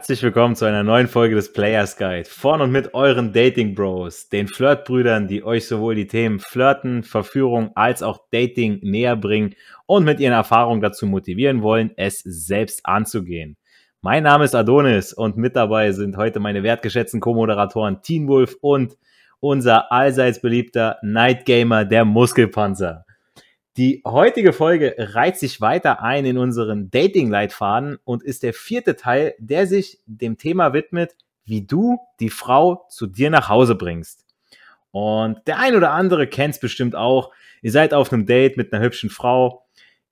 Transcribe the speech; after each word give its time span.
Herzlich 0.00 0.22
willkommen 0.22 0.56
zu 0.56 0.64
einer 0.64 0.82
neuen 0.82 1.08
Folge 1.08 1.34
des 1.34 1.52
Players 1.52 1.98
Guide. 1.98 2.24
Von 2.24 2.62
und 2.62 2.72
mit 2.72 2.94
euren 2.94 3.34
Dating 3.34 3.74
Bros, 3.74 4.30
den 4.30 4.48
Flirtbrüdern, 4.48 5.28
die 5.28 5.44
euch 5.44 5.68
sowohl 5.68 5.94
die 5.94 6.06
Themen 6.06 6.40
Flirten, 6.40 7.02
Verführung 7.02 7.72
als 7.74 8.02
auch 8.02 8.18
Dating 8.32 8.78
näher 8.80 9.14
bringen 9.14 9.54
und 9.84 10.04
mit 10.04 10.18
ihren 10.18 10.32
Erfahrungen 10.32 10.80
dazu 10.80 11.04
motivieren 11.04 11.60
wollen, 11.60 11.90
es 11.98 12.20
selbst 12.20 12.86
anzugehen. 12.86 13.58
Mein 14.00 14.22
Name 14.22 14.46
ist 14.46 14.54
Adonis 14.54 15.12
und 15.12 15.36
mit 15.36 15.54
dabei 15.54 15.92
sind 15.92 16.16
heute 16.16 16.40
meine 16.40 16.62
wertgeschätzten 16.62 17.20
Co-Moderatoren 17.20 18.00
Teen 18.00 18.26
Wolf 18.26 18.56
und 18.62 18.96
unser 19.38 19.92
allseits 19.92 20.40
beliebter 20.40 20.96
Night 21.02 21.44
Gamer, 21.44 21.84
der 21.84 22.06
Muskelpanzer. 22.06 23.04
Die 23.80 24.02
heutige 24.06 24.52
Folge 24.52 24.94
reiht 24.98 25.38
sich 25.38 25.62
weiter 25.62 26.02
ein 26.02 26.26
in 26.26 26.36
unseren 26.36 26.90
Dating-Leitfaden 26.90 27.96
und 28.04 28.22
ist 28.22 28.42
der 28.42 28.52
vierte 28.52 28.94
Teil, 28.94 29.34
der 29.38 29.66
sich 29.66 30.00
dem 30.04 30.36
Thema 30.36 30.74
widmet, 30.74 31.16
wie 31.46 31.66
du 31.66 31.98
die 32.20 32.28
Frau 32.28 32.84
zu 32.90 33.06
dir 33.06 33.30
nach 33.30 33.48
Hause 33.48 33.76
bringst. 33.76 34.26
Und 34.90 35.38
der 35.46 35.60
ein 35.60 35.76
oder 35.76 35.92
andere 35.92 36.26
kennt 36.26 36.56
es 36.56 36.60
bestimmt 36.60 36.94
auch. 36.94 37.32
Ihr 37.62 37.72
seid 37.72 37.94
auf 37.94 38.12
einem 38.12 38.26
Date 38.26 38.58
mit 38.58 38.70
einer 38.70 38.84
hübschen 38.84 39.08
Frau, 39.08 39.64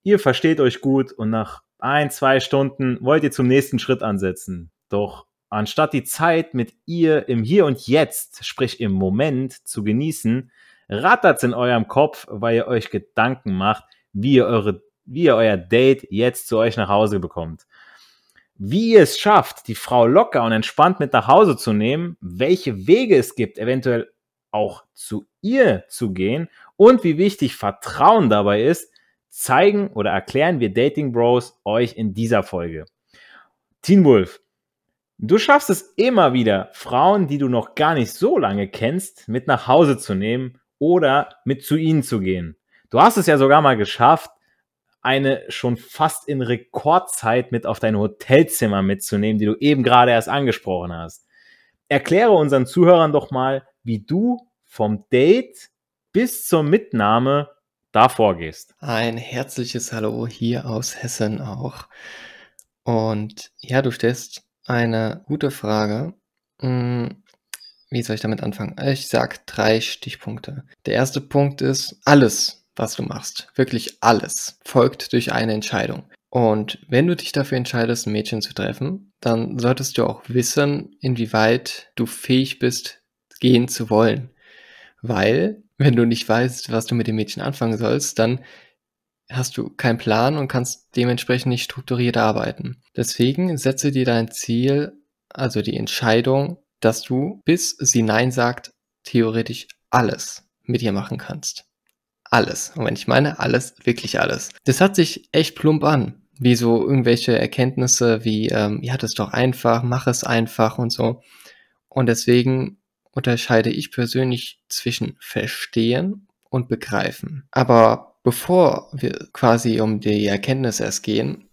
ihr 0.02 0.18
versteht 0.18 0.60
euch 0.60 0.80
gut 0.80 1.12
und 1.12 1.28
nach 1.28 1.62
ein, 1.78 2.10
zwei 2.10 2.40
Stunden 2.40 2.96
wollt 3.02 3.22
ihr 3.22 3.32
zum 3.32 3.48
nächsten 3.48 3.78
Schritt 3.78 4.02
ansetzen. 4.02 4.70
Doch 4.88 5.26
anstatt 5.50 5.92
die 5.92 6.04
Zeit 6.04 6.54
mit 6.54 6.72
ihr 6.86 7.28
im 7.28 7.42
Hier 7.42 7.66
und 7.66 7.86
Jetzt, 7.86 8.46
sprich 8.46 8.80
im 8.80 8.92
Moment, 8.92 9.52
zu 9.68 9.84
genießen, 9.84 10.50
rattert's 10.88 11.42
in 11.42 11.54
eurem 11.54 11.88
Kopf, 11.88 12.26
weil 12.28 12.56
ihr 12.56 12.66
euch 12.66 12.90
Gedanken 12.90 13.52
macht, 13.52 13.84
wie 14.12 14.34
ihr 14.34 14.46
eure, 14.46 14.82
wie 15.04 15.24
ihr 15.24 15.36
euer 15.36 15.56
Date 15.56 16.06
jetzt 16.10 16.48
zu 16.48 16.58
euch 16.58 16.76
nach 16.76 16.88
Hause 16.88 17.20
bekommt. 17.20 17.66
Wie 18.56 18.92
ihr 18.92 19.02
es 19.02 19.18
schafft, 19.18 19.68
die 19.68 19.74
Frau 19.74 20.06
locker 20.06 20.42
und 20.42 20.52
entspannt 20.52 20.98
mit 20.98 21.12
nach 21.12 21.28
Hause 21.28 21.56
zu 21.56 21.72
nehmen, 21.72 22.16
welche 22.20 22.86
Wege 22.86 23.16
es 23.16 23.36
gibt, 23.36 23.58
eventuell 23.58 24.10
auch 24.50 24.84
zu 24.94 25.26
ihr 25.42 25.84
zu 25.88 26.12
gehen 26.12 26.48
und 26.76 27.04
wie 27.04 27.18
wichtig 27.18 27.54
Vertrauen 27.54 28.30
dabei 28.30 28.62
ist, 28.62 28.92
zeigen 29.28 29.88
oder 29.88 30.10
erklären 30.10 30.58
wir 30.58 30.72
Dating 30.72 31.12
Bros 31.12 31.60
euch 31.64 31.96
in 31.96 32.14
dieser 32.14 32.42
Folge. 32.42 32.86
Teen 33.82 34.04
Wolf, 34.04 34.40
du 35.18 35.38
schaffst 35.38 35.70
es 35.70 35.92
immer 35.96 36.32
wieder, 36.32 36.70
Frauen, 36.72 37.28
die 37.28 37.38
du 37.38 37.48
noch 37.48 37.76
gar 37.76 37.94
nicht 37.94 38.12
so 38.12 38.38
lange 38.38 38.68
kennst, 38.68 39.28
mit 39.28 39.46
nach 39.46 39.68
Hause 39.68 39.98
zu 39.98 40.14
nehmen 40.14 40.58
oder 40.78 41.36
mit 41.44 41.64
zu 41.64 41.76
ihnen 41.76 42.02
zu 42.02 42.20
gehen. 42.20 42.56
Du 42.90 43.00
hast 43.00 43.16
es 43.16 43.26
ja 43.26 43.38
sogar 43.38 43.60
mal 43.60 43.76
geschafft, 43.76 44.30
eine 45.00 45.44
schon 45.48 45.76
fast 45.76 46.28
in 46.28 46.42
Rekordzeit 46.42 47.52
mit 47.52 47.66
auf 47.66 47.78
dein 47.78 47.96
Hotelzimmer 47.96 48.82
mitzunehmen, 48.82 49.38
die 49.38 49.46
du 49.46 49.56
eben 49.58 49.82
gerade 49.82 50.10
erst 50.10 50.28
angesprochen 50.28 50.92
hast. 50.92 51.26
Erkläre 51.88 52.32
unseren 52.32 52.66
Zuhörern 52.66 53.12
doch 53.12 53.30
mal, 53.30 53.66
wie 53.82 54.00
du 54.00 54.48
vom 54.64 55.04
Date 55.10 55.70
bis 56.12 56.46
zur 56.46 56.62
Mitnahme 56.62 57.50
da 57.92 58.08
vorgehst. 58.08 58.74
Ein 58.80 59.16
herzliches 59.16 59.92
Hallo 59.92 60.26
hier 60.26 60.66
aus 60.66 61.02
Hessen 61.02 61.40
auch. 61.40 61.88
Und 62.82 63.52
ja, 63.58 63.82
du 63.82 63.90
stellst 63.90 64.42
eine 64.66 65.22
gute 65.26 65.50
Frage. 65.50 66.14
Wie 67.90 68.02
soll 68.02 68.16
ich 68.16 68.20
damit 68.20 68.42
anfangen? 68.42 68.76
Ich 68.86 69.08
sag 69.08 69.46
drei 69.46 69.80
Stichpunkte. 69.80 70.64
Der 70.86 70.94
erste 70.94 71.20
Punkt 71.20 71.62
ist, 71.62 72.00
alles, 72.04 72.66
was 72.76 72.94
du 72.94 73.02
machst, 73.02 73.48
wirklich 73.54 73.98
alles, 74.02 74.58
folgt 74.64 75.12
durch 75.12 75.32
eine 75.32 75.54
Entscheidung. 75.54 76.04
Und 76.30 76.78
wenn 76.88 77.06
du 77.06 77.16
dich 77.16 77.32
dafür 77.32 77.56
entscheidest, 77.56 78.06
ein 78.06 78.12
Mädchen 78.12 78.42
zu 78.42 78.52
treffen, 78.52 79.12
dann 79.20 79.58
solltest 79.58 79.96
du 79.96 80.04
auch 80.04 80.22
wissen, 80.28 80.96
inwieweit 81.00 81.90
du 81.96 82.04
fähig 82.04 82.58
bist, 82.58 83.02
gehen 83.40 83.68
zu 83.68 83.88
wollen. 83.88 84.30
Weil, 85.00 85.62
wenn 85.78 85.96
du 85.96 86.04
nicht 86.04 86.28
weißt, 86.28 86.70
was 86.70 86.86
du 86.86 86.94
mit 86.94 87.06
dem 87.06 87.16
Mädchen 87.16 87.42
anfangen 87.42 87.78
sollst, 87.78 88.18
dann 88.18 88.40
hast 89.30 89.56
du 89.56 89.70
keinen 89.70 89.98
Plan 89.98 90.36
und 90.36 90.48
kannst 90.48 90.94
dementsprechend 90.96 91.50
nicht 91.50 91.64
strukturiert 91.64 92.16
arbeiten. 92.16 92.82
Deswegen 92.96 93.56
setze 93.56 93.90
dir 93.90 94.04
dein 94.04 94.30
Ziel, 94.30 94.92
also 95.28 95.62
die 95.62 95.76
Entscheidung, 95.76 96.58
dass 96.80 97.02
du, 97.02 97.42
bis 97.44 97.76
sie 97.78 98.02
Nein 98.02 98.30
sagt, 98.30 98.72
theoretisch 99.04 99.68
alles 99.90 100.44
mit 100.62 100.82
ihr 100.82 100.92
machen 100.92 101.18
kannst. 101.18 101.64
Alles. 102.24 102.72
Und 102.76 102.84
wenn 102.84 102.94
ich 102.94 103.08
meine 103.08 103.38
alles, 103.38 103.74
wirklich 103.84 104.20
alles. 104.20 104.50
Das 104.64 104.80
hat 104.80 104.94
sich 104.94 105.28
echt 105.32 105.56
plump 105.56 105.82
an. 105.84 106.22
Wie 106.38 106.54
so 106.54 106.86
irgendwelche 106.86 107.36
Erkenntnisse 107.36 108.24
wie, 108.24 108.48
ähm, 108.48 108.80
ja, 108.82 108.96
das 108.96 109.10
ist 109.10 109.18
doch 109.18 109.32
einfach, 109.32 109.82
mach 109.82 110.06
es 110.06 110.24
einfach 110.24 110.78
und 110.78 110.90
so. 110.90 111.22
Und 111.88 112.06
deswegen 112.06 112.78
unterscheide 113.10 113.70
ich 113.70 113.90
persönlich 113.90 114.62
zwischen 114.68 115.16
verstehen 115.20 116.28
und 116.50 116.68
begreifen. 116.68 117.48
Aber 117.50 118.18
bevor 118.22 118.90
wir 118.92 119.28
quasi 119.32 119.80
um 119.80 120.00
die 120.00 120.26
Erkenntnis 120.26 120.80
erst 120.80 121.02
gehen, 121.02 121.48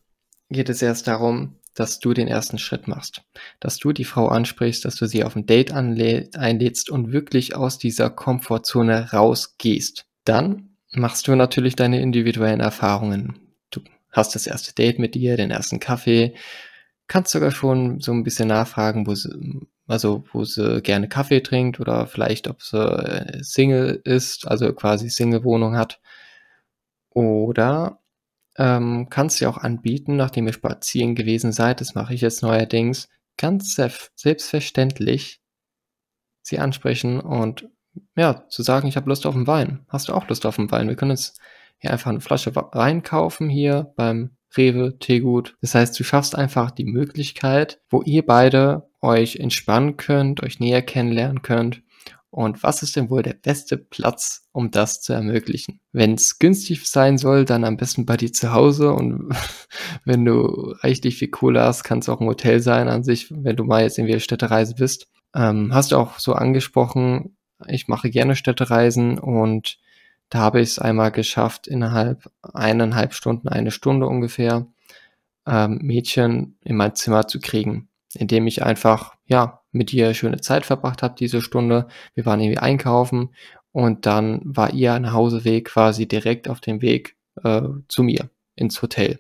geht 0.50 0.70
es 0.70 0.82
erst 0.82 1.08
darum, 1.08 1.56
dass 1.76 2.00
du 2.00 2.14
den 2.14 2.28
ersten 2.28 2.58
Schritt 2.58 2.88
machst, 2.88 3.22
dass 3.60 3.78
du 3.78 3.92
die 3.92 4.06
Frau 4.06 4.28
ansprichst, 4.28 4.86
dass 4.86 4.96
du 4.96 5.06
sie 5.06 5.24
auf 5.24 5.36
ein 5.36 5.46
Date 5.46 5.72
einlädst 5.72 6.90
und 6.90 7.12
wirklich 7.12 7.56
aus 7.56 7.78
dieser 7.78 8.10
Komfortzone 8.10 9.12
rausgehst. 9.12 10.06
Dann 10.24 10.78
machst 10.92 11.28
du 11.28 11.36
natürlich 11.36 11.76
deine 11.76 12.02
individuellen 12.02 12.62
Erfahrungen. 12.62 13.40
Du 13.70 13.82
hast 14.12 14.36
das 14.36 14.48
erste 14.48 14.74
Date 14.74 15.00
mit 15.00 15.16
dir, 15.16 15.36
den 15.38 15.52
ersten 15.52 15.80
Kaffee, 15.80 16.34
kannst 17.08 17.32
sogar 17.32 17.52
schon 17.52 18.00
so 18.00 18.12
ein 18.12 18.24
bisschen 18.24 18.48
nachfragen, 18.48 19.06
wo 19.06 19.14
sie, 19.14 19.30
also 19.86 20.24
wo 20.32 20.44
sie 20.46 20.82
gerne 20.82 21.10
Kaffee 21.10 21.42
trinkt 21.42 21.80
oder 21.80 22.08
vielleicht 22.08 22.48
ob 22.48 22.62
sie 22.62 22.78
äh, 22.78 23.44
Single 23.44 24.02
ist, 24.04 24.48
also 24.48 24.72
quasi 24.74 25.10
Single-Wohnung 25.10 25.78
hat. 25.78 26.00
Oder 27.10 28.00
ähm, 28.58 29.08
kannst 29.10 29.42
du 29.42 29.50
auch 29.50 29.58
anbieten, 29.58 30.16
nachdem 30.16 30.48
ihr 30.48 30.54
spazieren 30.54 31.16
gewesen 31.16 31.52
seid, 31.52 31.82
das 31.82 31.96
mache 31.96 32.14
ich 32.14 32.22
jetzt 32.22 32.42
neuerdings, 32.42 33.10
ganz 33.38 33.76
selbstverständlich 34.16 35.42
sie 36.42 36.60
ansprechen 36.60 37.20
und 37.20 37.68
ja, 38.16 38.46
zu 38.50 38.62
sagen, 38.62 38.88
ich 38.88 38.98
habe 38.98 39.10
Lust 39.10 39.26
auf 39.26 39.36
einen 39.36 39.48
Wein. 39.48 39.86
Hast 39.88 40.10
du 40.10 40.14
auch 40.14 40.28
Lust 40.28 40.46
auf 40.46 40.60
einen 40.60 40.72
Wein? 40.72 40.88
Wir 40.88 40.96
können 40.96 41.12
jetzt 41.12 41.40
hier 41.78 41.92
einfach 41.92 42.12
eine 42.12 42.22
Flasche 42.22 42.56
Wein 42.56 43.04
kaufen 43.04 43.50
hier 43.50 43.94
beim 43.96 44.32
Rewe, 44.56 44.98
Teegut. 45.00 45.56
Das 45.62 45.76
heißt, 45.76 46.00
du 46.00 46.04
schaffst 46.04 46.36
einfach 46.36 46.72
die 46.72 46.86
Möglichkeit, 46.86 47.82
wo 47.90 48.02
ihr 48.04 48.26
beide 48.26 48.90
euch 49.02 49.38
entspannen 49.38 49.98
könnt, 49.98 50.44
euch 50.44 50.60
näher 50.60 50.82
kennenlernen 50.82 51.42
könnt 51.42 51.82
und 52.36 52.64
was 52.64 52.84
ist 52.84 52.98
denn 52.98 53.10
wohl 53.10 53.24
der 53.24 53.34
beste 53.34 53.78
Platz, 53.78 54.50
um 54.52 54.70
das 54.70 55.02
zu 55.02 55.14
ermöglichen? 55.14 55.80
Wenn 55.94 56.16
es 56.16 56.38
günstig 56.38 56.86
sein 56.86 57.18
soll, 57.18 57.46
dann 57.46 57.64
am 57.64 57.78
besten 57.78 58.06
bei 58.06 58.18
dir 58.18 58.34
zu 58.34 58.52
Hause. 58.52 58.92
Und 58.92 59.30
wenn 60.04 60.26
du 60.26 60.76
reichlich 60.82 61.18
viel 61.18 61.30
Kohle 61.30 61.62
hast, 61.62 61.86
kann 61.86 62.00
es 62.00 62.10
auch 62.10 62.20
ein 62.20 62.28
Hotel 62.28 62.60
sein 62.60 62.90
an 62.90 63.06
sich, 63.06 63.32
wenn 63.32 63.56
du 63.56 63.64
mal 63.64 63.84
jetzt 63.84 63.98
irgendwie 63.98 64.20
Städtereise 64.20 64.76
bist. 64.76 65.08
Ähm, 65.34 65.74
hast 65.74 65.94
du 65.94 65.96
auch 65.96 66.20
so 66.20 66.34
angesprochen, 66.34 67.38
ich 67.70 67.88
mache 67.88 68.10
gerne 68.10 68.36
Städtereisen 68.36 69.18
und 69.18 69.78
da 70.28 70.40
habe 70.40 70.60
ich 70.60 70.72
es 70.72 70.80
einmal 70.80 71.12
geschafft, 71.12 71.68
innerhalb 71.68 72.30
eineinhalb 72.42 73.14
Stunden, 73.14 73.48
eine 73.48 73.72
Stunde 73.72 74.08
ungefähr, 74.08 74.68
ähm, 75.48 75.80
Mädchen 75.82 76.58
in 76.66 76.76
mein 76.76 76.96
Zimmer 76.96 77.30
zu 77.30 77.40
kriegen, 77.40 77.88
indem 78.14 78.46
ich 78.46 78.62
einfach, 78.62 79.16
ja, 79.26 79.62
mit 79.76 79.94
ihr 79.94 80.14
schöne 80.14 80.40
Zeit 80.42 80.66
verbracht 80.66 81.04
habe, 81.04 81.16
diese 81.20 81.42
Stunde. 81.42 81.88
Wir 82.14 82.26
waren 82.26 82.40
irgendwie 82.40 82.60
einkaufen 82.60 83.36
und 83.72 84.06
dann 84.06 84.42
war 84.44 84.74
ihr 84.74 84.98
Nachhauseweg 85.00 85.66
quasi 85.66 86.08
direkt 86.08 86.50
auf 86.50 86.62
dem 86.62 86.82
Weg 86.82 87.16
äh, 87.44 87.62
zu 87.88 88.04
mir 88.04 88.30
ins 88.56 88.82
Hotel. 88.82 89.20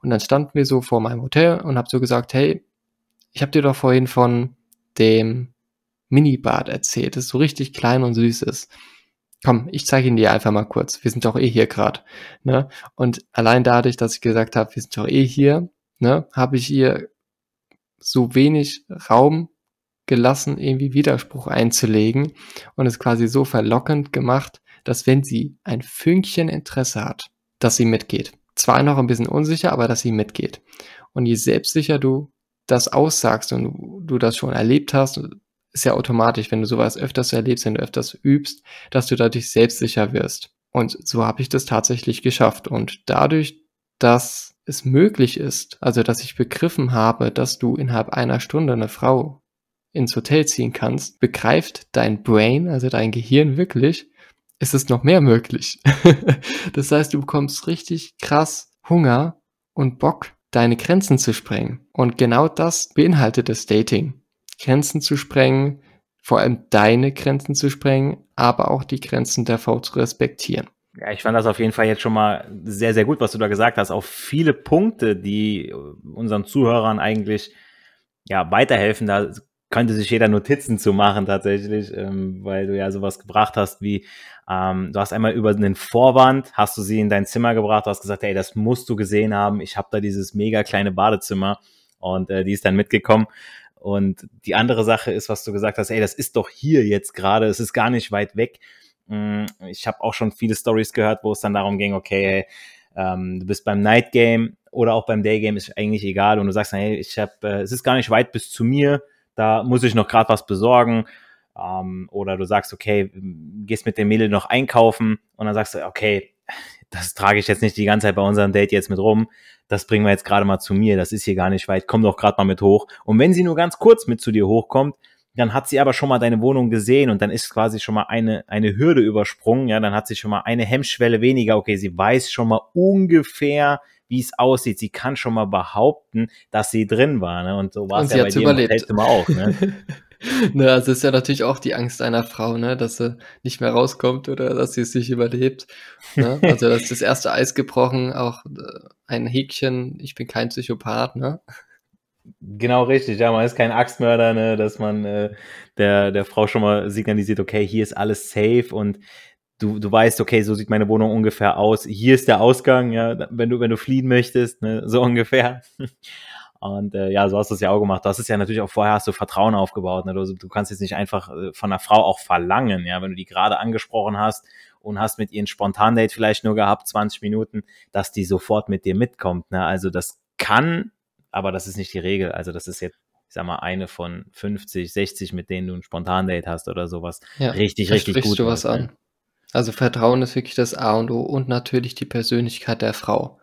Und 0.00 0.10
dann 0.10 0.20
standen 0.20 0.50
wir 0.54 0.64
so 0.64 0.80
vor 0.80 1.00
meinem 1.00 1.22
Hotel 1.22 1.60
und 1.60 1.76
habe 1.76 1.88
so 1.90 1.98
gesagt, 1.98 2.32
hey, 2.32 2.64
ich 3.32 3.42
habe 3.42 3.50
dir 3.50 3.62
doch 3.62 3.74
vorhin 3.74 4.06
von 4.06 4.54
dem 4.98 5.52
Minibad 6.08 6.68
erzählt, 6.68 7.16
das 7.16 7.28
so 7.28 7.38
richtig 7.38 7.74
klein 7.74 8.04
und 8.04 8.14
süß 8.14 8.42
ist. 8.42 8.70
Komm, 9.44 9.68
ich 9.70 9.86
zeige 9.86 10.08
ihn 10.08 10.16
dir 10.16 10.32
einfach 10.32 10.50
mal 10.50 10.64
kurz. 10.64 11.02
Wir 11.04 11.10
sind 11.10 11.24
doch 11.24 11.36
eh 11.36 11.48
hier 11.48 11.66
gerade. 11.66 12.00
Ne? 12.44 12.68
Und 12.94 13.24
allein 13.32 13.64
dadurch, 13.64 13.96
dass 13.96 14.14
ich 14.14 14.20
gesagt 14.20 14.56
habe, 14.56 14.74
wir 14.74 14.82
sind 14.82 14.96
doch 14.96 15.08
eh 15.08 15.24
hier, 15.26 15.68
ne, 15.98 16.26
habe 16.32 16.56
ich 16.56 16.70
ihr 16.70 17.08
so 17.98 18.34
wenig 18.34 18.84
Raum 19.10 19.48
gelassen, 20.08 20.58
irgendwie 20.58 20.92
Widerspruch 20.92 21.46
einzulegen 21.46 22.32
und 22.74 22.86
es 22.86 22.98
quasi 22.98 23.28
so 23.28 23.44
verlockend 23.44 24.12
gemacht, 24.12 24.60
dass 24.82 25.06
wenn 25.06 25.22
sie 25.22 25.56
ein 25.62 25.82
Fünkchen 25.82 26.48
Interesse 26.48 27.04
hat, 27.04 27.28
dass 27.60 27.76
sie 27.76 27.84
mitgeht. 27.84 28.32
Zwar 28.56 28.82
noch 28.82 28.98
ein 28.98 29.06
bisschen 29.06 29.28
unsicher, 29.28 29.72
aber 29.72 29.86
dass 29.86 30.00
sie 30.00 30.12
mitgeht. 30.12 30.60
Und 31.12 31.26
je 31.26 31.36
selbstsicher 31.36 31.98
du 31.98 32.32
das 32.66 32.88
aussagst 32.88 33.52
und 33.52 34.06
du 34.06 34.18
das 34.18 34.36
schon 34.36 34.52
erlebt 34.52 34.94
hast, 34.94 35.20
ist 35.72 35.84
ja 35.84 35.94
automatisch, 35.94 36.50
wenn 36.50 36.60
du 36.60 36.66
sowas 36.66 36.96
öfters 36.96 37.32
erlebst, 37.32 37.64
wenn 37.64 37.74
du 37.74 37.82
öfters 37.82 38.14
übst, 38.22 38.62
dass 38.90 39.06
du 39.06 39.16
dadurch 39.16 39.50
selbstsicher 39.50 40.12
wirst. 40.12 40.50
Und 40.70 40.96
so 41.06 41.24
habe 41.24 41.42
ich 41.42 41.48
das 41.48 41.64
tatsächlich 41.64 42.22
geschafft. 42.22 42.68
Und 42.68 43.08
dadurch, 43.08 43.64
dass 43.98 44.54
es 44.64 44.84
möglich 44.84 45.38
ist, 45.38 45.78
also 45.80 46.02
dass 46.02 46.22
ich 46.22 46.36
begriffen 46.36 46.92
habe, 46.92 47.30
dass 47.30 47.58
du 47.58 47.76
innerhalb 47.76 48.10
einer 48.10 48.40
Stunde 48.40 48.72
eine 48.74 48.88
Frau 48.88 49.42
ins 49.98 50.16
Hotel 50.16 50.46
ziehen 50.46 50.72
kannst, 50.72 51.20
begreift 51.20 51.88
dein 51.92 52.22
Brain, 52.22 52.68
also 52.68 52.88
dein 52.88 53.10
Gehirn 53.10 53.56
wirklich, 53.56 54.08
ist 54.60 54.74
es 54.74 54.88
noch 54.88 55.02
mehr 55.02 55.20
möglich. 55.20 55.80
das 56.72 56.90
heißt, 56.90 57.12
du 57.12 57.20
bekommst 57.20 57.66
richtig 57.66 58.16
krass 58.18 58.72
Hunger 58.88 59.40
und 59.74 59.98
Bock, 59.98 60.32
deine 60.50 60.76
Grenzen 60.76 61.18
zu 61.18 61.34
sprengen. 61.34 61.86
Und 61.92 62.16
genau 62.16 62.48
das 62.48 62.88
beinhaltet 62.94 63.48
das 63.48 63.66
Dating. 63.66 64.22
Grenzen 64.60 65.00
zu 65.00 65.16
sprengen, 65.16 65.82
vor 66.22 66.40
allem 66.40 66.64
deine 66.70 67.12
Grenzen 67.12 67.54
zu 67.54 67.70
sprengen, 67.70 68.24
aber 68.36 68.70
auch 68.70 68.84
die 68.84 69.00
Grenzen 69.00 69.44
der 69.44 69.58
Frau 69.58 69.80
zu 69.80 69.94
respektieren. 69.94 70.68
Ja, 70.96 71.12
ich 71.12 71.22
fand 71.22 71.36
das 71.36 71.46
auf 71.46 71.60
jeden 71.60 71.72
Fall 71.72 71.86
jetzt 71.86 72.02
schon 72.02 72.12
mal 72.12 72.50
sehr, 72.64 72.92
sehr 72.92 73.04
gut, 73.04 73.20
was 73.20 73.32
du 73.32 73.38
da 73.38 73.46
gesagt 73.46 73.78
hast. 73.78 73.90
Auf 73.90 74.04
viele 74.04 74.52
Punkte, 74.52 75.14
die 75.14 75.72
unseren 75.72 76.44
Zuhörern 76.44 76.98
eigentlich 76.98 77.52
ja 78.28 78.50
weiterhelfen. 78.50 79.06
Da 79.06 79.30
könnte 79.70 79.92
sich 79.94 80.08
jeder 80.10 80.28
Notizen 80.28 80.78
zu 80.78 80.92
machen 80.92 81.26
tatsächlich, 81.26 81.94
ähm, 81.94 82.42
weil 82.42 82.66
du 82.66 82.76
ja 82.76 82.90
sowas 82.90 83.18
gebracht 83.18 83.56
hast 83.56 83.82
wie, 83.82 84.06
ähm, 84.48 84.92
du 84.92 85.00
hast 85.00 85.12
einmal 85.12 85.32
über 85.32 85.52
den 85.52 85.74
Vorwand, 85.74 86.52
hast 86.54 86.76
du 86.78 86.82
sie 86.82 87.00
in 87.00 87.08
dein 87.08 87.26
Zimmer 87.26 87.54
gebracht, 87.54 87.86
du 87.86 87.90
hast 87.90 88.00
gesagt, 88.00 88.22
hey, 88.22 88.34
das 88.34 88.54
musst 88.54 88.88
du 88.88 88.96
gesehen 88.96 89.34
haben, 89.34 89.60
ich 89.60 89.76
habe 89.76 89.88
da 89.90 90.00
dieses 90.00 90.34
mega 90.34 90.62
kleine 90.62 90.92
Badezimmer 90.92 91.58
und 91.98 92.30
äh, 92.30 92.44
die 92.44 92.52
ist 92.52 92.64
dann 92.64 92.76
mitgekommen. 92.76 93.26
Und 93.74 94.26
die 94.44 94.54
andere 94.54 94.84
Sache 94.84 95.12
ist, 95.12 95.28
was 95.28 95.44
du 95.44 95.52
gesagt 95.52 95.78
hast, 95.78 95.90
ey, 95.90 96.00
das 96.00 96.14
ist 96.14 96.36
doch 96.36 96.48
hier 96.48 96.84
jetzt 96.84 97.12
gerade, 97.12 97.46
es 97.46 97.60
ist 97.60 97.72
gar 97.72 97.90
nicht 97.90 98.10
weit 98.10 98.36
weg. 98.36 98.58
Mm, 99.06 99.44
ich 99.68 99.86
habe 99.86 100.00
auch 100.00 100.14
schon 100.14 100.32
viele 100.32 100.56
Stories 100.56 100.92
gehört, 100.92 101.22
wo 101.22 101.32
es 101.32 101.40
dann 101.40 101.54
darum 101.54 101.78
ging, 101.78 101.94
okay, 101.94 102.24
hey, 102.24 102.46
ähm, 102.96 103.40
du 103.40 103.46
bist 103.46 103.64
beim 103.64 103.80
Night 103.80 104.10
Game 104.12 104.56
oder 104.72 104.94
auch 104.94 105.06
beim 105.06 105.22
Day 105.22 105.40
Game, 105.40 105.56
ist 105.56 105.76
eigentlich 105.76 106.04
egal. 106.04 106.38
Und 106.38 106.46
du 106.46 106.52
sagst, 106.52 106.72
hey, 106.72 106.96
ich 106.96 107.18
habe, 107.18 107.32
äh, 107.44 107.60
es 107.60 107.70
ist 107.70 107.84
gar 107.84 107.94
nicht 107.94 108.10
weit 108.10 108.32
bis 108.32 108.50
zu 108.50 108.64
mir, 108.64 109.02
da 109.38 109.62
muss 109.62 109.84
ich 109.84 109.94
noch 109.94 110.08
gerade 110.08 110.28
was 110.28 110.46
besorgen. 110.46 111.04
Ähm, 111.56 112.08
oder 112.10 112.36
du 112.36 112.44
sagst, 112.44 112.72
okay, 112.72 113.10
gehst 113.66 113.86
mit 113.86 113.96
dem 113.96 114.08
Mädel 114.08 114.28
noch 114.28 114.46
einkaufen 114.46 115.20
und 115.36 115.46
dann 115.46 115.54
sagst 115.54 115.74
du, 115.74 115.86
okay, 115.86 116.34
das 116.90 117.14
trage 117.14 117.38
ich 117.38 117.46
jetzt 117.46 117.62
nicht 117.62 117.76
die 117.76 117.84
ganze 117.84 118.08
Zeit 118.08 118.16
bei 118.16 118.22
unserem 118.22 118.52
Date 118.52 118.72
jetzt 118.72 118.90
mit 118.90 118.98
rum. 118.98 119.30
Das 119.68 119.86
bringen 119.86 120.04
wir 120.04 120.10
jetzt 120.10 120.24
gerade 120.24 120.44
mal 120.44 120.58
zu 120.58 120.74
mir. 120.74 120.96
Das 120.96 121.12
ist 121.12 121.24
hier 121.24 121.36
gar 121.36 121.50
nicht 121.50 121.68
weit. 121.68 121.86
Komm 121.86 122.02
doch 122.02 122.16
gerade 122.16 122.34
mal 122.38 122.44
mit 122.44 122.62
hoch. 122.62 122.88
Und 123.04 123.18
wenn 123.18 123.32
sie 123.32 123.44
nur 123.44 123.54
ganz 123.54 123.78
kurz 123.78 124.08
mit 124.08 124.20
zu 124.20 124.32
dir 124.32 124.48
hochkommt, 124.48 124.96
dann 125.36 125.54
hat 125.54 125.68
sie 125.68 125.78
aber 125.78 125.92
schon 125.92 126.08
mal 126.08 126.18
deine 126.18 126.40
Wohnung 126.40 126.68
gesehen 126.68 127.10
und 127.10 127.22
dann 127.22 127.30
ist 127.30 127.48
quasi 127.48 127.78
schon 127.78 127.94
mal 127.94 128.06
eine, 128.08 128.44
eine 128.48 128.76
Hürde 128.76 129.02
übersprungen. 129.02 129.68
Ja, 129.68 129.78
dann 129.78 129.94
hat 129.94 130.08
sie 130.08 130.16
schon 130.16 130.32
mal 130.32 130.40
eine 130.40 130.64
Hemmschwelle 130.64 131.20
weniger. 131.20 131.58
Okay, 131.58 131.76
sie 131.76 131.96
weiß 131.96 132.32
schon 132.32 132.48
mal 132.48 132.60
ungefähr, 132.72 133.80
wie 134.08 134.20
es 134.20 134.30
aussieht. 134.38 134.78
Sie 134.78 134.88
kann 134.88 135.16
schon 135.16 135.34
mal 135.34 135.46
behaupten, 135.46 136.28
dass 136.50 136.70
sie 136.70 136.86
drin 136.86 137.20
war. 137.20 137.42
Ne? 137.42 137.56
Und 137.56 137.72
so 137.72 137.88
war 137.88 138.02
es 138.02 138.12
ja 138.12 138.24
bei 138.24 138.30
dir 138.30 138.42
überlebt. 138.42 138.86
im 138.88 138.98
auch. 138.98 139.28
Ne? 139.28 139.54
ne, 140.52 140.72
also 140.72 140.92
ist 140.92 141.02
ja 141.02 141.10
natürlich 141.10 141.44
auch 141.44 141.58
die 141.58 141.74
Angst 141.74 142.02
einer 142.02 142.24
Frau, 142.24 142.56
ne, 142.58 142.76
dass 142.76 142.96
sie 142.96 143.16
nicht 143.42 143.60
mehr 143.60 143.70
rauskommt 143.70 144.28
oder 144.28 144.54
dass 144.54 144.72
sie 144.72 144.80
es 144.80 144.94
nicht 144.94 145.10
überlebt. 145.10 145.66
Ne? 146.16 146.40
Also 146.42 146.68
das 146.68 146.82
ist 146.82 146.90
das 146.90 147.02
erste 147.02 147.32
Eis 147.32 147.54
gebrochen, 147.54 148.12
auch 148.12 148.44
äh, 148.46 148.88
ein 149.06 149.26
Häkchen, 149.26 149.98
ich 150.00 150.14
bin 150.14 150.26
kein 150.26 150.48
Psychopath, 150.48 151.16
ne? 151.16 151.40
Genau 152.42 152.82
richtig, 152.82 153.18
ja, 153.18 153.32
man 153.32 153.46
ist 153.46 153.56
kein 153.56 153.72
Axtmörder, 153.72 154.34
ne, 154.34 154.56
dass 154.56 154.78
man 154.78 155.04
äh, 155.04 155.30
der, 155.78 156.10
der 156.10 156.26
Frau 156.26 156.46
schon 156.46 156.60
mal 156.60 156.90
signalisiert, 156.90 157.40
okay, 157.40 157.66
hier 157.66 157.82
ist 157.82 157.96
alles 157.96 158.30
safe 158.30 158.68
und 158.72 158.98
du, 159.58 159.78
du 159.78 159.90
weißt, 159.90 160.20
okay, 160.20 160.42
so 160.42 160.54
sieht 160.54 160.70
meine 160.70 160.88
Wohnung 160.88 161.10
ungefähr 161.10 161.56
aus. 161.56 161.84
Hier 161.84 162.14
ist 162.14 162.28
der 162.28 162.40
Ausgang, 162.40 162.92
ja, 162.92 163.28
wenn 163.30 163.50
du, 163.50 163.60
wenn 163.60 163.70
du 163.70 163.76
fliehen 163.76 164.08
möchtest, 164.08 164.62
ne, 164.62 164.82
so 164.86 165.02
ungefähr. 165.02 165.62
Und 166.60 166.94
äh, 166.94 167.10
ja, 167.10 167.28
so 167.28 167.38
hast 167.38 167.50
du 167.50 167.54
es 167.54 167.60
ja 167.60 167.70
auch 167.70 167.78
gemacht. 167.78 168.04
Du 168.04 168.08
hast 168.08 168.18
es 168.18 168.26
ja 168.26 168.36
natürlich 168.36 168.60
auch 168.60 168.70
vorher 168.70 168.94
hast 168.94 169.06
du 169.06 169.12
Vertrauen 169.12 169.54
aufgebaut. 169.54 170.06
Ne? 170.06 170.14
Du, 170.14 170.24
du 170.34 170.48
kannst 170.48 170.72
jetzt 170.72 170.80
nicht 170.80 170.96
einfach 170.96 171.28
äh, 171.28 171.52
von 171.52 171.70
einer 171.70 171.78
Frau 171.78 172.02
auch 172.02 172.18
verlangen, 172.18 172.84
ja, 172.84 173.00
wenn 173.00 173.10
du 173.10 173.16
die 173.16 173.26
gerade 173.26 173.58
angesprochen 173.58 174.18
hast 174.18 174.44
und 174.80 174.98
hast 174.98 175.18
mit 175.18 175.30
ihr 175.30 175.42
ein 175.42 175.46
Spontan-Date 175.46 176.12
vielleicht 176.12 176.42
nur 176.44 176.56
gehabt, 176.56 176.88
20 176.88 177.22
Minuten, 177.22 177.62
dass 177.92 178.10
die 178.10 178.24
sofort 178.24 178.68
mit 178.68 178.84
dir 178.84 178.96
mitkommt. 178.96 179.50
Ne? 179.52 179.64
Also 179.64 179.90
das 179.90 180.20
kann, 180.36 180.90
aber 181.30 181.52
das 181.52 181.68
ist 181.68 181.76
nicht 181.76 181.94
die 181.94 182.00
Regel. 182.00 182.32
Also 182.32 182.50
das 182.50 182.66
ist 182.66 182.80
jetzt 182.80 182.98
ich 183.28 183.34
sag 183.34 183.44
mal, 183.44 183.56
eine 183.56 183.88
von 183.88 184.24
50, 184.32 184.90
60, 184.90 185.34
mit 185.34 185.50
denen 185.50 185.68
du 185.68 185.74
ein 185.74 185.82
Spontan-Date 185.82 186.46
hast 186.46 186.66
oder 186.66 186.88
sowas. 186.88 187.20
Ja, 187.38 187.50
richtig, 187.50 187.92
richtig 187.92 188.24
gut. 188.24 188.38
du 188.38 188.46
was 188.46 188.64
an. 188.64 188.90
Also 189.52 189.72
Vertrauen 189.72 190.22
ist 190.22 190.34
wirklich 190.34 190.54
das 190.54 190.74
A 190.74 190.94
und 190.94 191.10
O 191.10 191.20
und 191.20 191.48
natürlich 191.48 191.94
die 191.94 192.04
Persönlichkeit 192.04 192.82
der 192.82 192.94
Frau. 192.94 193.40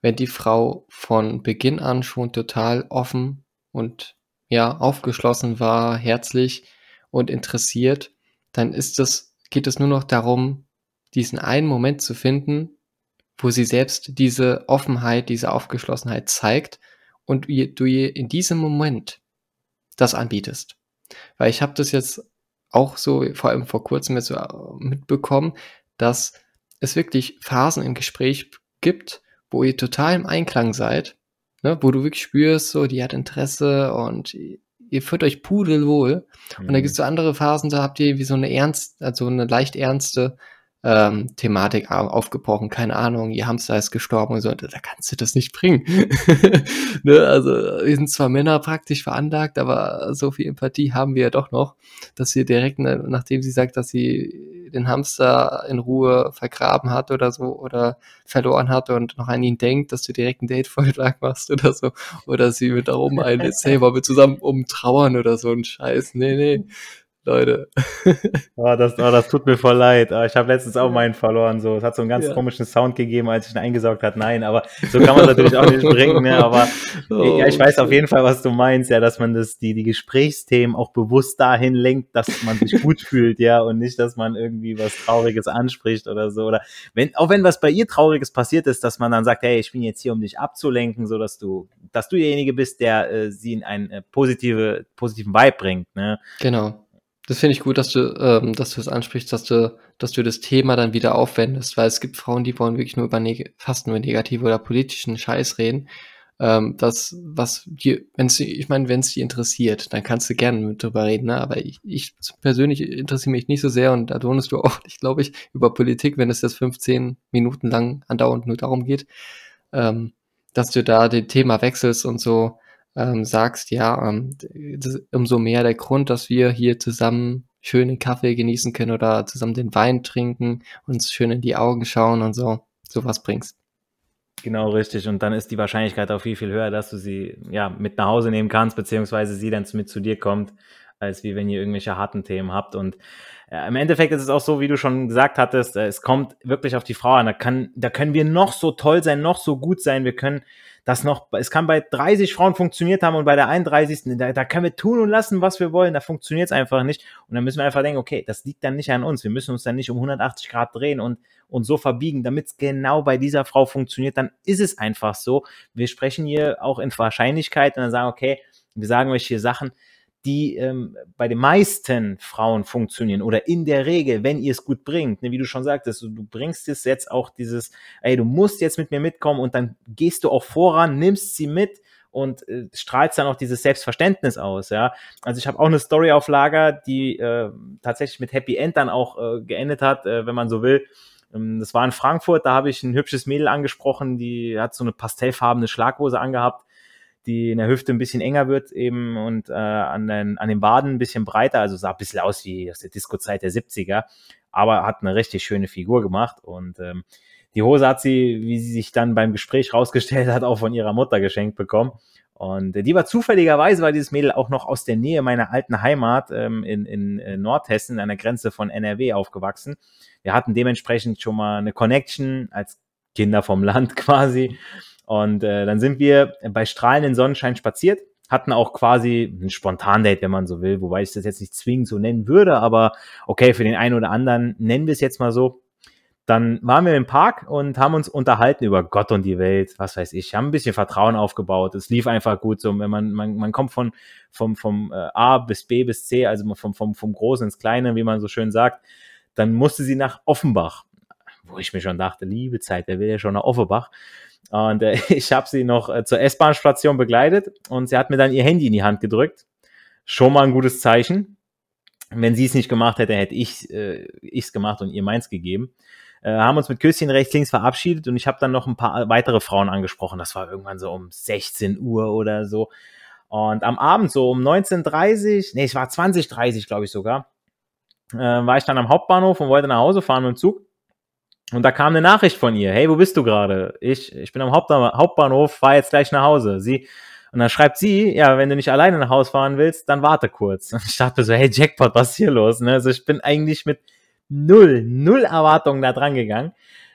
Wenn 0.00 0.16
die 0.16 0.26
Frau 0.26 0.86
von 0.88 1.42
Beginn 1.42 1.78
an 1.78 2.02
schon 2.02 2.32
total 2.32 2.86
offen 2.90 3.44
und 3.72 4.16
ja, 4.48 4.76
aufgeschlossen 4.76 5.58
war, 5.58 5.96
herzlich 5.96 6.68
und 7.10 7.30
interessiert, 7.30 8.12
dann 8.52 8.72
ist 8.72 8.98
es, 8.98 9.34
geht 9.50 9.66
es 9.66 9.78
nur 9.78 9.88
noch 9.88 10.04
darum, 10.04 10.66
diesen 11.14 11.38
einen 11.38 11.66
Moment 11.66 12.02
zu 12.02 12.14
finden, 12.14 12.78
wo 13.38 13.50
sie 13.50 13.64
selbst 13.64 14.18
diese 14.18 14.68
Offenheit, 14.68 15.28
diese 15.28 15.52
Aufgeschlossenheit 15.52 16.28
zeigt 16.28 16.80
und 17.24 17.46
du 17.46 17.84
ihr 17.84 18.16
in 18.16 18.28
diesem 18.28 18.58
Moment 18.58 19.20
das 19.96 20.14
anbietest. 20.14 20.76
Weil 21.36 21.50
ich 21.50 21.62
habe 21.62 21.74
das 21.74 21.92
jetzt 21.92 22.22
auch 22.70 22.96
so, 22.96 23.24
vor 23.34 23.50
allem 23.50 23.66
vor 23.66 23.84
kurzem 23.84 24.16
jetzt 24.16 24.26
so 24.26 24.34
äh, 24.34 24.48
mitbekommen, 24.78 25.54
dass 25.98 26.32
es 26.80 26.96
wirklich 26.96 27.38
Phasen 27.40 27.82
im 27.82 27.94
Gespräch 27.94 28.50
gibt, 28.80 29.22
wo 29.50 29.62
ihr 29.62 29.76
total 29.76 30.14
im 30.14 30.26
Einklang 30.26 30.72
seid, 30.72 31.16
ne, 31.62 31.78
wo 31.80 31.90
du 31.90 32.02
wirklich 32.02 32.22
spürst, 32.22 32.70
so, 32.70 32.86
die 32.86 33.02
hat 33.02 33.12
Interesse 33.12 33.94
und 33.94 34.34
ihr 34.34 35.02
führt 35.02 35.24
euch 35.24 35.42
pudelwohl. 35.42 36.26
Mhm. 36.58 36.66
Und 36.66 36.72
dann 36.74 36.82
gibt 36.82 36.90
es 36.90 36.96
so 36.96 37.02
andere 37.02 37.34
Phasen, 37.34 37.70
da 37.70 37.82
habt 37.82 38.00
ihr 38.00 38.18
wie 38.18 38.24
so 38.24 38.34
eine 38.34 38.52
ernst, 38.52 39.02
also 39.02 39.26
eine 39.26 39.46
leicht 39.46 39.76
ernste 39.76 40.36
ähm, 40.84 41.34
Thematik 41.36 41.90
aufgebrochen, 41.90 42.68
keine 42.68 42.96
Ahnung, 42.96 43.32
ihr 43.32 43.46
Hamster 43.46 43.76
ist 43.76 43.90
gestorben 43.90 44.34
und 44.34 44.40
so, 44.40 44.54
da 44.54 44.78
kannst 44.78 45.10
du 45.10 45.16
das 45.16 45.34
nicht 45.34 45.52
bringen. 45.52 45.84
ne? 47.02 47.26
Also 47.26 47.50
wir 47.50 47.96
sind 47.96 48.08
zwar 48.08 48.28
Männer 48.28 48.58
praktisch 48.60 49.02
veranlagt, 49.02 49.58
aber 49.58 50.14
so 50.14 50.30
viel 50.30 50.46
Empathie 50.46 50.92
haben 50.92 51.14
wir 51.14 51.22
ja 51.22 51.30
doch 51.30 51.50
noch, 51.50 51.74
dass 52.14 52.30
sie 52.30 52.44
direkt, 52.44 52.78
ne, 52.78 53.02
nachdem 53.08 53.42
sie 53.42 53.50
sagt, 53.50 53.76
dass 53.76 53.88
sie 53.88 54.70
den 54.72 54.88
Hamster 54.88 55.64
in 55.68 55.78
Ruhe 55.78 56.30
vergraben 56.32 56.90
hat 56.90 57.10
oder 57.10 57.32
so 57.32 57.58
oder 57.58 57.98
verloren 58.24 58.68
hat 58.68 58.90
und 58.90 59.16
noch 59.18 59.28
an 59.28 59.42
ihn 59.42 59.58
denkt, 59.58 59.92
dass 59.92 60.02
du 60.02 60.12
direkt 60.12 60.42
einen 60.42 60.48
Date-Vorschlag 60.48 61.20
machst 61.20 61.50
oder 61.50 61.72
so 61.72 61.90
oder 62.26 62.52
sie 62.52 62.70
mit 62.70 62.88
da 62.88 62.94
oben 62.94 63.20
einlädst, 63.20 63.64
hey, 63.64 63.80
wollen 63.80 63.94
wir 63.94 64.02
zusammen 64.02 64.36
umtrauern 64.38 65.16
oder 65.16 65.38
so 65.38 65.50
ein 65.50 65.64
Scheiß. 65.64 66.14
Nee, 66.14 66.36
nee. 66.36 66.64
Leute. 67.26 67.68
Oh, 68.54 68.64
das, 68.78 68.94
oh, 68.94 69.10
das 69.10 69.28
tut 69.28 69.46
mir 69.46 69.58
voll 69.58 69.76
leid. 69.76 70.12
Oh, 70.12 70.22
ich 70.22 70.36
habe 70.36 70.52
letztens 70.52 70.76
auch 70.76 70.90
meinen 70.90 71.12
verloren. 71.12 71.60
So, 71.60 71.76
es 71.76 71.82
hat 71.82 71.96
so 71.96 72.02
einen 72.02 72.08
ganz 72.08 72.26
ja. 72.26 72.34
komischen 72.34 72.64
Sound 72.64 72.94
gegeben, 72.96 73.28
als 73.28 73.48
ich 73.48 73.54
ihn 73.54 73.58
eingesaugt 73.58 74.02
hat. 74.02 74.16
Nein, 74.16 74.44
aber 74.44 74.62
so 74.90 75.00
kann 75.00 75.16
man 75.16 75.26
natürlich 75.26 75.56
auch 75.56 75.68
nicht 75.68 75.84
bringen. 75.88 76.22
Ne? 76.22 76.36
Aber 76.36 76.68
oh, 77.10 77.38
ja, 77.38 77.46
ich 77.46 77.58
weiß 77.58 77.78
auf 77.78 77.90
jeden 77.90 78.06
Fall, 78.06 78.22
was 78.22 78.42
du 78.42 78.50
meinst, 78.50 78.90
ja, 78.90 79.00
dass 79.00 79.18
man 79.18 79.34
das, 79.34 79.58
die, 79.58 79.74
die 79.74 79.82
Gesprächsthemen 79.82 80.76
auch 80.76 80.92
bewusst 80.92 81.40
dahin 81.40 81.74
lenkt, 81.74 82.14
dass 82.14 82.44
man 82.44 82.58
sich 82.58 82.80
gut 82.80 83.00
fühlt, 83.06 83.40
ja, 83.40 83.60
und 83.60 83.78
nicht, 83.78 83.98
dass 83.98 84.16
man 84.16 84.36
irgendwie 84.36 84.78
was 84.78 84.94
Trauriges 84.96 85.48
anspricht 85.48 86.06
oder 86.06 86.30
so. 86.30 86.44
Oder 86.44 86.62
wenn, 86.94 87.14
auch 87.16 87.28
wenn 87.28 87.42
was 87.42 87.60
bei 87.60 87.70
ihr 87.70 87.88
Trauriges 87.88 88.30
passiert 88.30 88.68
ist, 88.68 88.84
dass 88.84 89.00
man 89.00 89.10
dann 89.10 89.24
sagt, 89.24 89.42
hey, 89.42 89.58
ich 89.58 89.72
bin 89.72 89.82
jetzt 89.82 90.00
hier, 90.00 90.12
um 90.12 90.20
dich 90.20 90.38
abzulenken, 90.38 91.06
so 91.06 91.18
dass 91.18 91.38
du, 91.38 91.68
dass 91.90 92.08
du 92.08 92.16
derjenige 92.16 92.52
bist, 92.52 92.80
der 92.80 93.10
äh, 93.10 93.30
sie 93.32 93.52
in 93.52 93.64
einen 93.64 93.90
äh, 93.90 94.02
positive, 94.12 94.86
positiven 94.94 95.34
Vibe 95.34 95.56
bringt. 95.58 95.96
Ne? 95.96 96.18
Genau. 96.40 96.85
Das 97.26 97.40
finde 97.40 97.52
ich 97.52 97.60
gut, 97.60 97.76
dass 97.76 97.88
du, 97.90 98.14
ähm, 98.20 98.52
dass 98.52 98.70
du 98.74 98.80
es 98.80 98.88
ansprichst, 98.88 99.32
dass 99.32 99.42
du, 99.44 99.76
dass 99.98 100.12
du 100.12 100.22
das 100.22 100.40
Thema 100.40 100.76
dann 100.76 100.92
wieder 100.92 101.16
aufwendest, 101.16 101.76
weil 101.76 101.88
es 101.88 102.00
gibt 102.00 102.16
Frauen, 102.16 102.44
die 102.44 102.56
wollen 102.58 102.76
wirklich 102.76 102.96
nur 102.96 103.06
über 103.06 103.20
fast 103.56 103.88
nur 103.88 103.98
negative 103.98 104.44
oder 104.44 104.58
politischen 104.60 105.18
Scheiß 105.18 105.58
reden. 105.58 105.88
Ähm, 106.38 106.76
das, 106.76 107.16
was 107.24 107.64
die, 107.66 108.08
wenn 108.16 108.28
sie, 108.28 108.52
ich 108.52 108.68
meine, 108.68 108.88
wenn 108.88 109.00
es 109.00 109.12
die 109.14 109.20
interessiert, 109.22 109.92
dann 109.92 110.02
kannst 110.02 110.28
du 110.30 110.34
gerne 110.34 110.60
mit 110.60 110.82
drüber 110.82 111.04
reden, 111.06 111.26
ne? 111.26 111.40
Aber 111.40 111.56
ich, 111.64 111.80
ich 111.82 112.14
persönlich 112.42 112.82
interessiere 112.82 113.32
mich 113.32 113.48
nicht 113.48 113.62
so 113.62 113.70
sehr 113.70 113.92
und 113.92 114.10
da 114.10 114.18
tonest 114.18 114.52
du 114.52 114.60
auch 114.62 114.82
nicht, 114.84 115.00
glaube 115.00 115.22
ich, 115.22 115.32
über 115.52 115.72
Politik, 115.74 116.18
wenn 116.18 116.30
es 116.30 116.42
jetzt 116.42 116.58
15 116.58 117.16
Minuten 117.32 117.70
lang 117.70 118.04
andauernd 118.08 118.46
nur 118.46 118.56
darum 118.56 118.84
geht, 118.84 119.06
ähm, 119.72 120.12
dass 120.52 120.70
du 120.70 120.84
da 120.84 121.08
den 121.08 121.28
Thema 121.28 121.60
wechselst 121.62 122.04
und 122.06 122.20
so 122.20 122.58
ähm, 122.96 123.24
sagst, 123.24 123.70
ja, 123.70 124.08
ähm, 124.08 124.36
umso 125.12 125.38
mehr 125.38 125.62
der 125.62 125.74
Grund, 125.74 126.10
dass 126.10 126.28
wir 126.28 126.50
hier 126.50 126.78
zusammen 126.78 127.46
schönen 127.60 127.98
Kaffee 127.98 128.34
genießen 128.34 128.72
können 128.72 128.92
oder 128.92 129.26
zusammen 129.26 129.54
den 129.54 129.74
Wein 129.74 130.02
trinken, 130.02 130.62
uns 130.86 131.10
schön 131.10 131.30
in 131.30 131.40
die 131.40 131.56
Augen 131.56 131.84
schauen 131.84 132.22
und 132.22 132.34
so, 132.34 132.60
sowas 132.88 133.22
bringst. 133.22 133.56
Genau, 134.42 134.70
richtig. 134.70 135.08
Und 135.08 135.22
dann 135.22 135.32
ist 135.32 135.50
die 135.50 135.58
Wahrscheinlichkeit 135.58 136.10
auch 136.10 136.20
viel, 136.20 136.36
viel 136.36 136.50
höher, 136.50 136.70
dass 136.70 136.90
du 136.90 136.98
sie 136.98 137.36
ja 137.50 137.68
mit 137.68 137.98
nach 137.98 138.06
Hause 138.06 138.30
nehmen 138.30 138.48
kannst, 138.48 138.76
beziehungsweise 138.76 139.34
sie 139.34 139.50
dann 139.50 139.66
mit 139.72 139.88
zu 139.88 140.00
dir 140.00 140.18
kommt. 140.18 140.52
Als 140.98 141.22
wie 141.22 141.34
wenn 141.34 141.48
ihr 141.48 141.58
irgendwelche 141.58 141.96
harten 141.96 142.24
Themen 142.24 142.52
habt. 142.52 142.74
Und 142.74 142.96
äh, 143.50 143.66
im 143.68 143.76
Endeffekt 143.76 144.12
ist 144.12 144.22
es 144.22 144.28
auch 144.28 144.40
so, 144.40 144.60
wie 144.60 144.68
du 144.68 144.76
schon 144.76 145.08
gesagt 145.08 145.38
hattest, 145.38 145.76
äh, 145.76 145.86
es 145.86 146.02
kommt 146.02 146.36
wirklich 146.42 146.76
auf 146.76 146.84
die 146.84 146.94
Frau 146.94 147.14
an. 147.14 147.26
Da, 147.26 147.32
kann, 147.32 147.70
da 147.74 147.90
können 147.90 148.14
wir 148.14 148.24
noch 148.24 148.52
so 148.52 148.72
toll 148.72 149.02
sein, 149.02 149.20
noch 149.20 149.38
so 149.38 149.56
gut 149.58 149.80
sein. 149.80 150.04
Wir 150.04 150.16
können 150.16 150.42
das 150.84 151.02
noch, 151.02 151.26
es 151.32 151.50
kann 151.50 151.66
bei 151.66 151.80
30 151.80 152.32
Frauen 152.32 152.54
funktioniert 152.54 153.02
haben 153.02 153.16
und 153.16 153.24
bei 153.24 153.34
der 153.34 153.48
31. 153.48 154.16
Da, 154.16 154.32
da 154.32 154.44
können 154.44 154.64
wir 154.64 154.76
tun 154.76 155.00
und 155.00 155.08
lassen, 155.08 155.40
was 155.40 155.58
wir 155.58 155.72
wollen. 155.72 155.94
Da 155.94 156.00
funktioniert 156.00 156.46
es 156.46 156.52
einfach 156.52 156.84
nicht. 156.84 157.04
Und 157.28 157.34
dann 157.34 157.42
müssen 157.42 157.58
wir 157.58 157.64
einfach 157.64 157.82
denken, 157.82 157.98
okay, 157.98 158.24
das 158.24 158.44
liegt 158.44 158.62
dann 158.62 158.76
nicht 158.76 158.92
an 158.92 159.02
uns. 159.02 159.24
Wir 159.24 159.32
müssen 159.32 159.50
uns 159.50 159.64
dann 159.64 159.74
nicht 159.74 159.90
um 159.90 159.96
180 159.96 160.48
Grad 160.48 160.74
drehen 160.74 161.00
und, 161.00 161.18
und 161.48 161.64
so 161.64 161.76
verbiegen, 161.76 162.22
damit 162.22 162.46
es 162.46 162.56
genau 162.56 163.02
bei 163.02 163.18
dieser 163.18 163.44
Frau 163.44 163.66
funktioniert. 163.66 164.16
Dann 164.16 164.30
ist 164.44 164.60
es 164.60 164.78
einfach 164.78 165.16
so. 165.16 165.44
Wir 165.74 165.88
sprechen 165.88 166.24
hier 166.24 166.58
auch 166.62 166.78
in 166.78 166.96
Wahrscheinlichkeit 166.96 167.76
und 167.76 167.82
dann 167.82 167.90
sagen, 167.90 168.08
okay, 168.08 168.40
wir 168.76 168.86
sagen 168.86 169.10
euch 169.10 169.26
hier 169.26 169.40
Sachen, 169.40 169.72
die 170.26 170.56
ähm, 170.56 170.96
bei 171.16 171.28
den 171.28 171.38
meisten 171.38 172.18
Frauen 172.18 172.64
funktionieren 172.64 173.22
oder 173.22 173.46
in 173.46 173.64
der 173.64 173.86
Regel, 173.86 174.24
wenn 174.24 174.40
ihr 174.40 174.50
es 174.50 174.64
gut 174.64 174.84
bringt, 174.84 175.22
ne, 175.22 175.30
wie 175.30 175.38
du 175.38 175.44
schon 175.44 175.62
sagtest, 175.62 176.02
du, 176.02 176.10
bringst 176.10 176.68
es 176.68 176.82
jetzt 176.82 177.10
auch 177.10 177.30
dieses, 177.30 177.70
ey, 178.02 178.16
du 178.16 178.24
musst 178.24 178.60
jetzt 178.60 178.76
mit 178.76 178.90
mir 178.90 178.98
mitkommen 178.98 179.38
und 179.38 179.54
dann 179.54 179.76
gehst 179.86 180.24
du 180.24 180.30
auch 180.30 180.42
voran, 180.42 180.98
nimmst 180.98 181.36
sie 181.36 181.46
mit 181.46 181.80
und 182.10 182.46
äh, 182.48 182.68
strahlst 182.74 183.18
dann 183.18 183.28
auch 183.28 183.36
dieses 183.36 183.62
Selbstverständnis 183.62 184.36
aus, 184.36 184.70
ja. 184.70 184.94
Also 185.22 185.38
ich 185.38 185.46
habe 185.46 185.60
auch 185.60 185.66
eine 185.66 185.78
Story 185.78 186.10
auf 186.10 186.26
Lager, 186.26 186.72
die 186.72 187.18
äh, 187.20 187.50
tatsächlich 187.82 188.18
mit 188.18 188.32
Happy 188.32 188.56
End 188.56 188.76
dann 188.76 188.88
auch 188.88 189.18
äh, 189.18 189.42
geendet 189.42 189.80
hat, 189.80 190.06
äh, 190.06 190.26
wenn 190.26 190.34
man 190.34 190.48
so 190.48 190.60
will. 190.60 190.86
Ähm, 191.32 191.60
das 191.60 191.72
war 191.72 191.84
in 191.84 191.92
Frankfurt, 191.92 192.44
da 192.46 192.52
habe 192.52 192.68
ich 192.68 192.82
ein 192.82 192.94
hübsches 192.94 193.26
Mädel 193.26 193.46
angesprochen, 193.46 194.18
die 194.18 194.58
hat 194.58 194.74
so 194.74 194.82
eine 194.82 194.92
pastellfarbene 194.92 195.68
Schlaghose 195.68 196.18
angehabt 196.18 196.65
die 197.26 197.50
in 197.50 197.58
der 197.58 197.68
Hüfte 197.68 197.92
ein 197.92 197.98
bisschen 197.98 198.20
enger 198.20 198.48
wird 198.48 198.72
eben 198.72 199.16
und 199.16 199.48
äh, 199.48 199.52
an, 199.52 200.06
den, 200.06 200.38
an 200.38 200.48
den 200.48 200.60
Baden 200.60 200.92
ein 200.92 200.98
bisschen 200.98 201.24
breiter, 201.24 201.60
also 201.60 201.76
sah 201.76 201.90
ein 201.90 201.96
bisschen 201.98 202.20
aus 202.20 202.44
wie 202.44 202.70
aus 202.70 202.78
der 202.78 202.90
Disco-Zeit 202.90 203.42
der 203.42 203.50
70er, 203.50 204.04
aber 204.52 204.86
hat 204.86 205.02
eine 205.02 205.14
richtig 205.14 205.44
schöne 205.44 205.68
Figur 205.68 206.02
gemacht 206.02 206.36
und 206.42 206.78
ähm, 206.78 207.04
die 207.56 207.62
Hose 207.62 207.88
hat 207.88 208.02
sie, 208.02 208.40
wie 208.42 208.58
sie 208.58 208.70
sich 208.70 208.92
dann 208.92 209.14
beim 209.14 209.32
Gespräch 209.32 209.72
rausgestellt 209.72 210.28
hat, 210.28 210.44
auch 210.44 210.58
von 210.58 210.74
ihrer 210.74 210.92
Mutter 210.92 211.20
geschenkt 211.20 211.56
bekommen. 211.56 211.92
Und 212.34 212.76
äh, 212.76 212.82
die 212.82 212.94
war 212.94 213.06
zufälligerweise, 213.06 213.82
war 213.82 213.92
dieses 213.92 214.12
Mädel 214.12 214.30
auch 214.30 214.50
noch 214.50 214.66
aus 214.66 214.84
der 214.84 214.96
Nähe 214.96 215.22
meiner 215.22 215.50
alten 215.50 215.80
Heimat 215.80 216.30
ähm, 216.30 216.64
in, 216.64 216.84
in, 216.84 217.18
in 217.18 217.40
Nordhessen, 217.40 217.98
an 217.98 218.08
der 218.08 218.18
Grenze 218.18 218.50
von 218.50 218.68
NRW 218.68 219.14
aufgewachsen. 219.14 219.76
Wir 220.22 220.34
hatten 220.34 220.52
dementsprechend 220.52 221.18
schon 221.18 221.34
mal 221.34 221.56
eine 221.58 221.72
Connection 221.72 222.48
als 222.50 222.78
Kinder 223.14 223.42
vom 223.42 223.64
Land 223.64 223.96
quasi. 223.96 224.58
Und 225.06 225.44
äh, 225.44 225.64
dann 225.64 225.80
sind 225.80 225.98
wir 225.98 226.34
bei 226.50 226.66
strahlenden 226.66 227.14
Sonnenschein 227.14 227.56
spaziert, 227.56 228.00
hatten 228.28 228.52
auch 228.52 228.72
quasi 228.72 229.38
ein 229.40 229.50
Spontan-Date, 229.50 230.20
wenn 230.22 230.32
man 230.32 230.46
so 230.46 230.60
will, 230.60 230.80
wobei 230.80 231.02
ich 231.02 231.12
das 231.12 231.24
jetzt 231.24 231.40
nicht 231.40 231.54
zwingend 231.54 231.88
so 231.88 231.98
nennen 231.98 232.26
würde, 232.26 232.58
aber 232.58 232.92
okay, 233.26 233.54
für 233.54 233.64
den 233.64 233.76
einen 233.76 233.94
oder 233.94 234.10
anderen 234.10 234.56
nennen 234.58 234.86
wir 234.86 234.92
es 234.92 235.00
jetzt 235.00 235.20
mal 235.20 235.32
so. 235.32 235.62
Dann 236.26 236.58
waren 236.60 236.84
wir 236.84 236.96
im 236.96 237.06
Park 237.06 237.48
und 237.48 237.78
haben 237.78 237.94
uns 237.94 238.08
unterhalten 238.08 238.64
über 238.64 238.82
Gott 238.82 239.12
und 239.12 239.22
die 239.22 239.38
Welt, 239.38 239.74
was 239.78 239.96
weiß 239.96 240.12
ich, 240.12 240.34
haben 240.34 240.46
ein 240.46 240.50
bisschen 240.50 240.72
Vertrauen 240.72 241.14
aufgebaut. 241.14 241.76
Es 241.76 241.88
lief 241.88 242.08
einfach 242.08 242.40
gut 242.40 242.60
so, 242.60 242.76
wenn 242.76 242.90
man, 242.90 243.12
man, 243.12 243.36
man 243.36 243.52
kommt 243.52 243.70
von, 243.70 243.92
vom, 244.32 244.56
vom 244.56 244.92
äh, 244.92 245.08
A 245.14 245.38
bis 245.38 245.62
B 245.62 245.84
bis 245.84 246.04
C, 246.06 246.26
also 246.26 246.52
vom, 246.56 246.74
vom, 246.74 246.96
vom 246.96 247.12
Großen 247.12 247.46
ins 247.46 247.60
Kleine, 247.60 247.94
wie 247.94 248.02
man 248.02 248.18
so 248.18 248.26
schön 248.26 248.50
sagt. 248.50 248.84
Dann 249.36 249.52
musste 249.52 249.84
sie 249.84 249.94
nach 249.94 250.20
Offenbach, 250.24 250.84
wo 251.44 251.58
ich 251.58 251.72
mir 251.72 251.80
schon 251.80 251.96
dachte, 251.96 252.24
liebe 252.24 252.58
Zeit, 252.58 252.88
wer 252.88 252.98
will 252.98 253.08
ja 253.08 253.20
schon 253.20 253.34
nach 253.34 253.44
Offenbach? 253.44 253.92
Und 254.50 254.82
äh, 254.82 254.98
ich 255.08 255.32
habe 255.32 255.48
sie 255.48 255.64
noch 255.64 255.88
äh, 255.88 256.04
zur 256.04 256.20
S-Bahn-Station 256.20 256.96
begleitet 256.96 257.48
und 257.68 257.88
sie 257.88 257.96
hat 257.96 258.10
mir 258.10 258.16
dann 258.16 258.32
ihr 258.32 258.44
Handy 258.44 258.66
in 258.66 258.72
die 258.72 258.82
Hand 258.82 259.00
gedrückt. 259.00 259.46
Schon 260.04 260.32
mal 260.32 260.44
ein 260.44 260.52
gutes 260.52 260.80
Zeichen. 260.80 261.36
Wenn 262.10 262.36
sie 262.36 262.44
es 262.44 262.54
nicht 262.54 262.68
gemacht 262.68 262.98
hätte, 262.98 263.14
hätte 263.14 263.34
ich 263.34 263.68
es 263.68 263.70
äh, 263.70 264.52
gemacht 264.52 264.80
und 264.80 264.90
ihr 264.90 265.02
meins 265.02 265.28
gegeben. 265.28 265.74
Äh, 266.22 266.30
haben 266.30 266.56
uns 266.56 266.68
mit 266.68 266.80
Küsschen 266.80 267.10
rechts, 267.10 267.32
links 267.34 267.50
verabschiedet 267.50 268.08
und 268.08 268.16
ich 268.16 268.26
habe 268.26 268.38
dann 268.40 268.52
noch 268.52 268.66
ein 268.66 268.76
paar 268.76 269.08
weitere 269.08 269.40
Frauen 269.40 269.68
angesprochen. 269.68 270.18
Das 270.18 270.34
war 270.34 270.50
irgendwann 270.50 270.78
so 270.78 270.92
um 270.92 271.08
16 271.10 271.78
Uhr 271.80 272.12
oder 272.12 272.46
so. 272.46 272.68
Und 273.28 273.64
am 273.64 273.78
Abend 273.78 274.12
so 274.12 274.30
um 274.30 274.40
19.30 274.40 275.52
nee, 275.54 275.64
es 275.64 275.74
war 275.74 275.88
20.30 275.88 276.66
glaube 276.66 276.84
ich 276.84 276.90
sogar, 276.90 277.30
äh, 278.12 278.18
war 278.18 278.56
ich 278.56 278.64
dann 278.64 278.78
am 278.78 278.88
Hauptbahnhof 278.88 279.40
und 279.40 279.48
wollte 279.48 279.68
nach 279.68 279.78
Hause 279.78 280.02
fahren 280.02 280.24
mit 280.24 280.34
dem 280.34 280.36
Zug. 280.36 280.65
Und 281.52 281.62
da 281.62 281.70
kam 281.70 281.92
eine 281.92 282.00
Nachricht 282.00 282.36
von 282.36 282.56
ihr. 282.56 282.72
Hey, 282.72 282.90
wo 282.90 282.96
bist 282.96 283.16
du 283.16 283.22
gerade? 283.22 283.74
Ich, 283.80 284.14
ich 284.14 284.32
bin 284.32 284.42
am 284.42 284.52
Hauptbahnhof, 284.52 285.54
fahr 285.54 285.76
jetzt 285.76 285.90
gleich 285.90 286.10
nach 286.10 286.24
Hause. 286.24 286.60
Sie, 286.60 286.88
und 287.32 287.40
dann 287.40 287.50
schreibt 287.50 287.76
sie, 287.76 288.16
ja, 288.16 288.38
wenn 288.38 288.48
du 288.48 288.56
nicht 288.56 288.70
alleine 288.70 288.98
nach 288.98 289.10
Hause 289.10 289.30
fahren 289.30 289.58
willst, 289.58 289.88
dann 289.88 290.02
warte 290.02 290.28
kurz. 290.28 290.72
Und 290.74 290.82
ich 290.86 290.96
dachte 290.96 291.22
so, 291.22 291.34
hey, 291.34 291.50
Jackpot, 291.52 291.94
was 291.94 292.10
ist 292.10 292.16
hier 292.16 292.30
los? 292.30 292.60
Ne? 292.60 292.72
Also 292.72 292.90
ich 292.90 293.04
bin 293.04 293.20
eigentlich 293.20 293.66
mit 293.66 293.80
null, 294.28 294.82
null 294.82 295.24
Erwartungen 295.24 295.82
da 295.82 295.92
dran 295.92 296.14
gegangen. 296.14 296.52